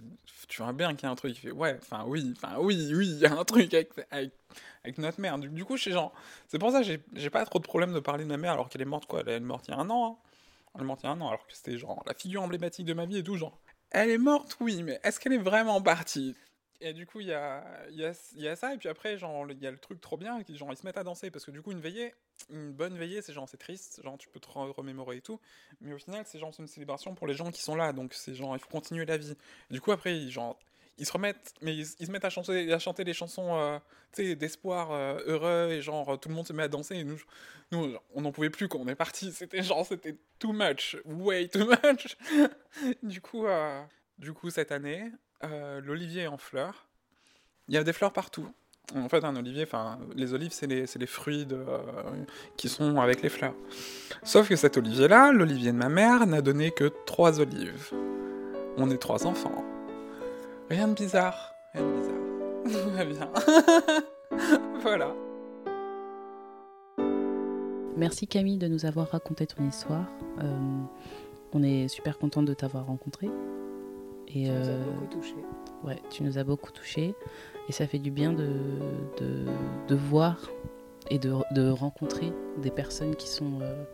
[0.48, 1.36] tu vois bien qu'il y a un truc.
[1.36, 4.98] Il fait, ouais, enfin, oui, enfin, oui, oui, il y a un truc avec, avec,
[4.98, 5.38] notre mère.
[5.38, 6.12] Du, coup, je genre,
[6.48, 8.68] c'est pour ça que j'ai pas trop de problème de parler de ma mère alors
[8.68, 9.20] qu'elle est morte, quoi.
[9.20, 10.16] Elle est morte il y a un an, hein.
[10.74, 12.86] Elle est morte il y a un an, alors que c'était genre la figure emblématique
[12.86, 13.60] de ma vie et tout, genre.
[13.90, 16.34] Elle est morte, oui, mais est-ce qu'elle est vraiment partie?
[16.86, 18.02] Et du coup, il y a, y,
[18.36, 20.76] y a ça, et puis après, il y a le truc trop bien, genre, ils
[20.76, 22.14] se mettent à danser, parce que du coup, une veillée,
[22.50, 25.40] une bonne veillée, c'est genre, c'est triste, genre, tu peux te remémorer et tout,
[25.80, 28.12] mais au final, c'est genre, c'est une célébration pour les gens qui sont là, donc
[28.12, 29.34] c'est genre, il faut continuer la vie.
[29.70, 30.58] Du coup, après, genre,
[30.98, 34.92] ils se remettent, mais ils, se mettent à chanter, à chanter des chansons euh, d'espoir
[34.92, 37.20] euh, heureux et genre tout le monde se met à danser et nous,
[37.72, 39.32] nous on n'en pouvait plus quand on est parti.
[39.36, 42.16] C'était genre c'était too much, way too much.
[43.02, 43.82] du coup, euh,
[44.18, 45.10] du coup cette année,
[45.82, 46.86] l'olivier est en fleurs.
[47.68, 48.48] Il y a des fleurs partout.
[48.94, 51.64] En fait, un olivier, enfin, les olives, c'est les, fruits de,
[52.56, 53.54] qui sont avec les fleurs.
[54.22, 57.90] Sauf que cet olivier-là, l'olivier de ma mère, n'a donné que trois olives.
[58.76, 59.64] On est trois enfants.
[60.68, 62.24] Rien de bizarre, rien de bizarre.
[62.84, 63.30] Tout va bien.
[64.82, 65.14] voilà.
[67.96, 70.06] Merci Camille de nous avoir raconté ton histoire.
[70.40, 70.82] Euh,
[71.52, 73.28] on est super contente de t'avoir rencontré.
[74.34, 75.34] Et tu euh, nous as beaucoup touché.
[75.84, 77.14] Ouais, tu nous as beaucoup touché.
[77.68, 78.48] Et ça fait du bien de,
[79.18, 79.46] de,
[79.88, 80.50] de voir
[81.10, 83.84] et de, de, rencontrer des personnes qui sont euh,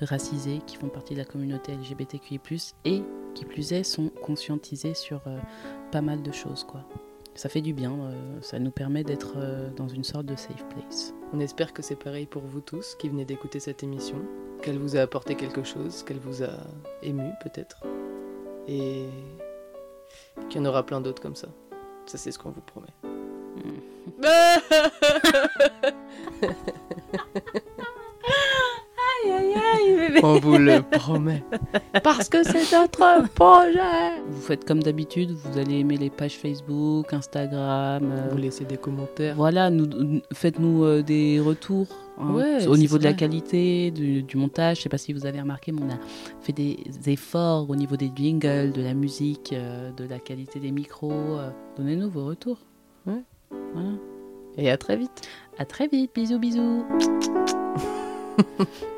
[0.00, 2.40] racisées, qui font partie de la communauté LGBTQI,
[2.84, 3.02] et
[3.34, 5.38] qui plus est, sont conscientisées sur euh,
[5.90, 6.64] pas mal de choses.
[6.64, 6.84] quoi.
[7.34, 10.64] Ça fait du bien, euh, ça nous permet d'être euh, dans une sorte de safe
[10.68, 11.12] place.
[11.32, 14.16] On espère que c'est pareil pour vous tous qui venez d'écouter cette émission,
[14.62, 16.52] qu'elle vous a apporté quelque chose, qu'elle vous a
[17.02, 17.82] ému peut-être,
[18.68, 19.06] et
[20.48, 21.48] qu'il y en aura plein d'autres comme ça.
[22.06, 22.88] Ça, c'est ce qu'on vous promet.
[24.22, 24.60] aïe,
[30.22, 31.42] On vous le promet.
[32.02, 34.20] Parce que c'est notre projet.
[34.28, 38.10] Vous faites comme d'habitude, vous allez aimer les pages Facebook, Instagram.
[38.12, 39.34] Euh, vous laissez des commentaires.
[39.36, 41.88] Voilà, nous, faites-nous euh, des retours.
[42.18, 45.26] Hein, ouais, au niveau de la qualité, du, du, montage, je sais pas si vous
[45.26, 45.98] avez remarqué, mais on a
[46.40, 50.70] fait des efforts au niveau des jingles, de la musique, euh, de la qualité des
[50.70, 51.38] micros.
[51.76, 52.58] Donnez-nous vos retours.
[53.06, 53.22] Ouais.
[53.72, 53.90] Voilà.
[54.56, 55.22] Et à très vite.
[55.58, 56.12] À très vite.
[56.14, 56.84] Bisous, bisous.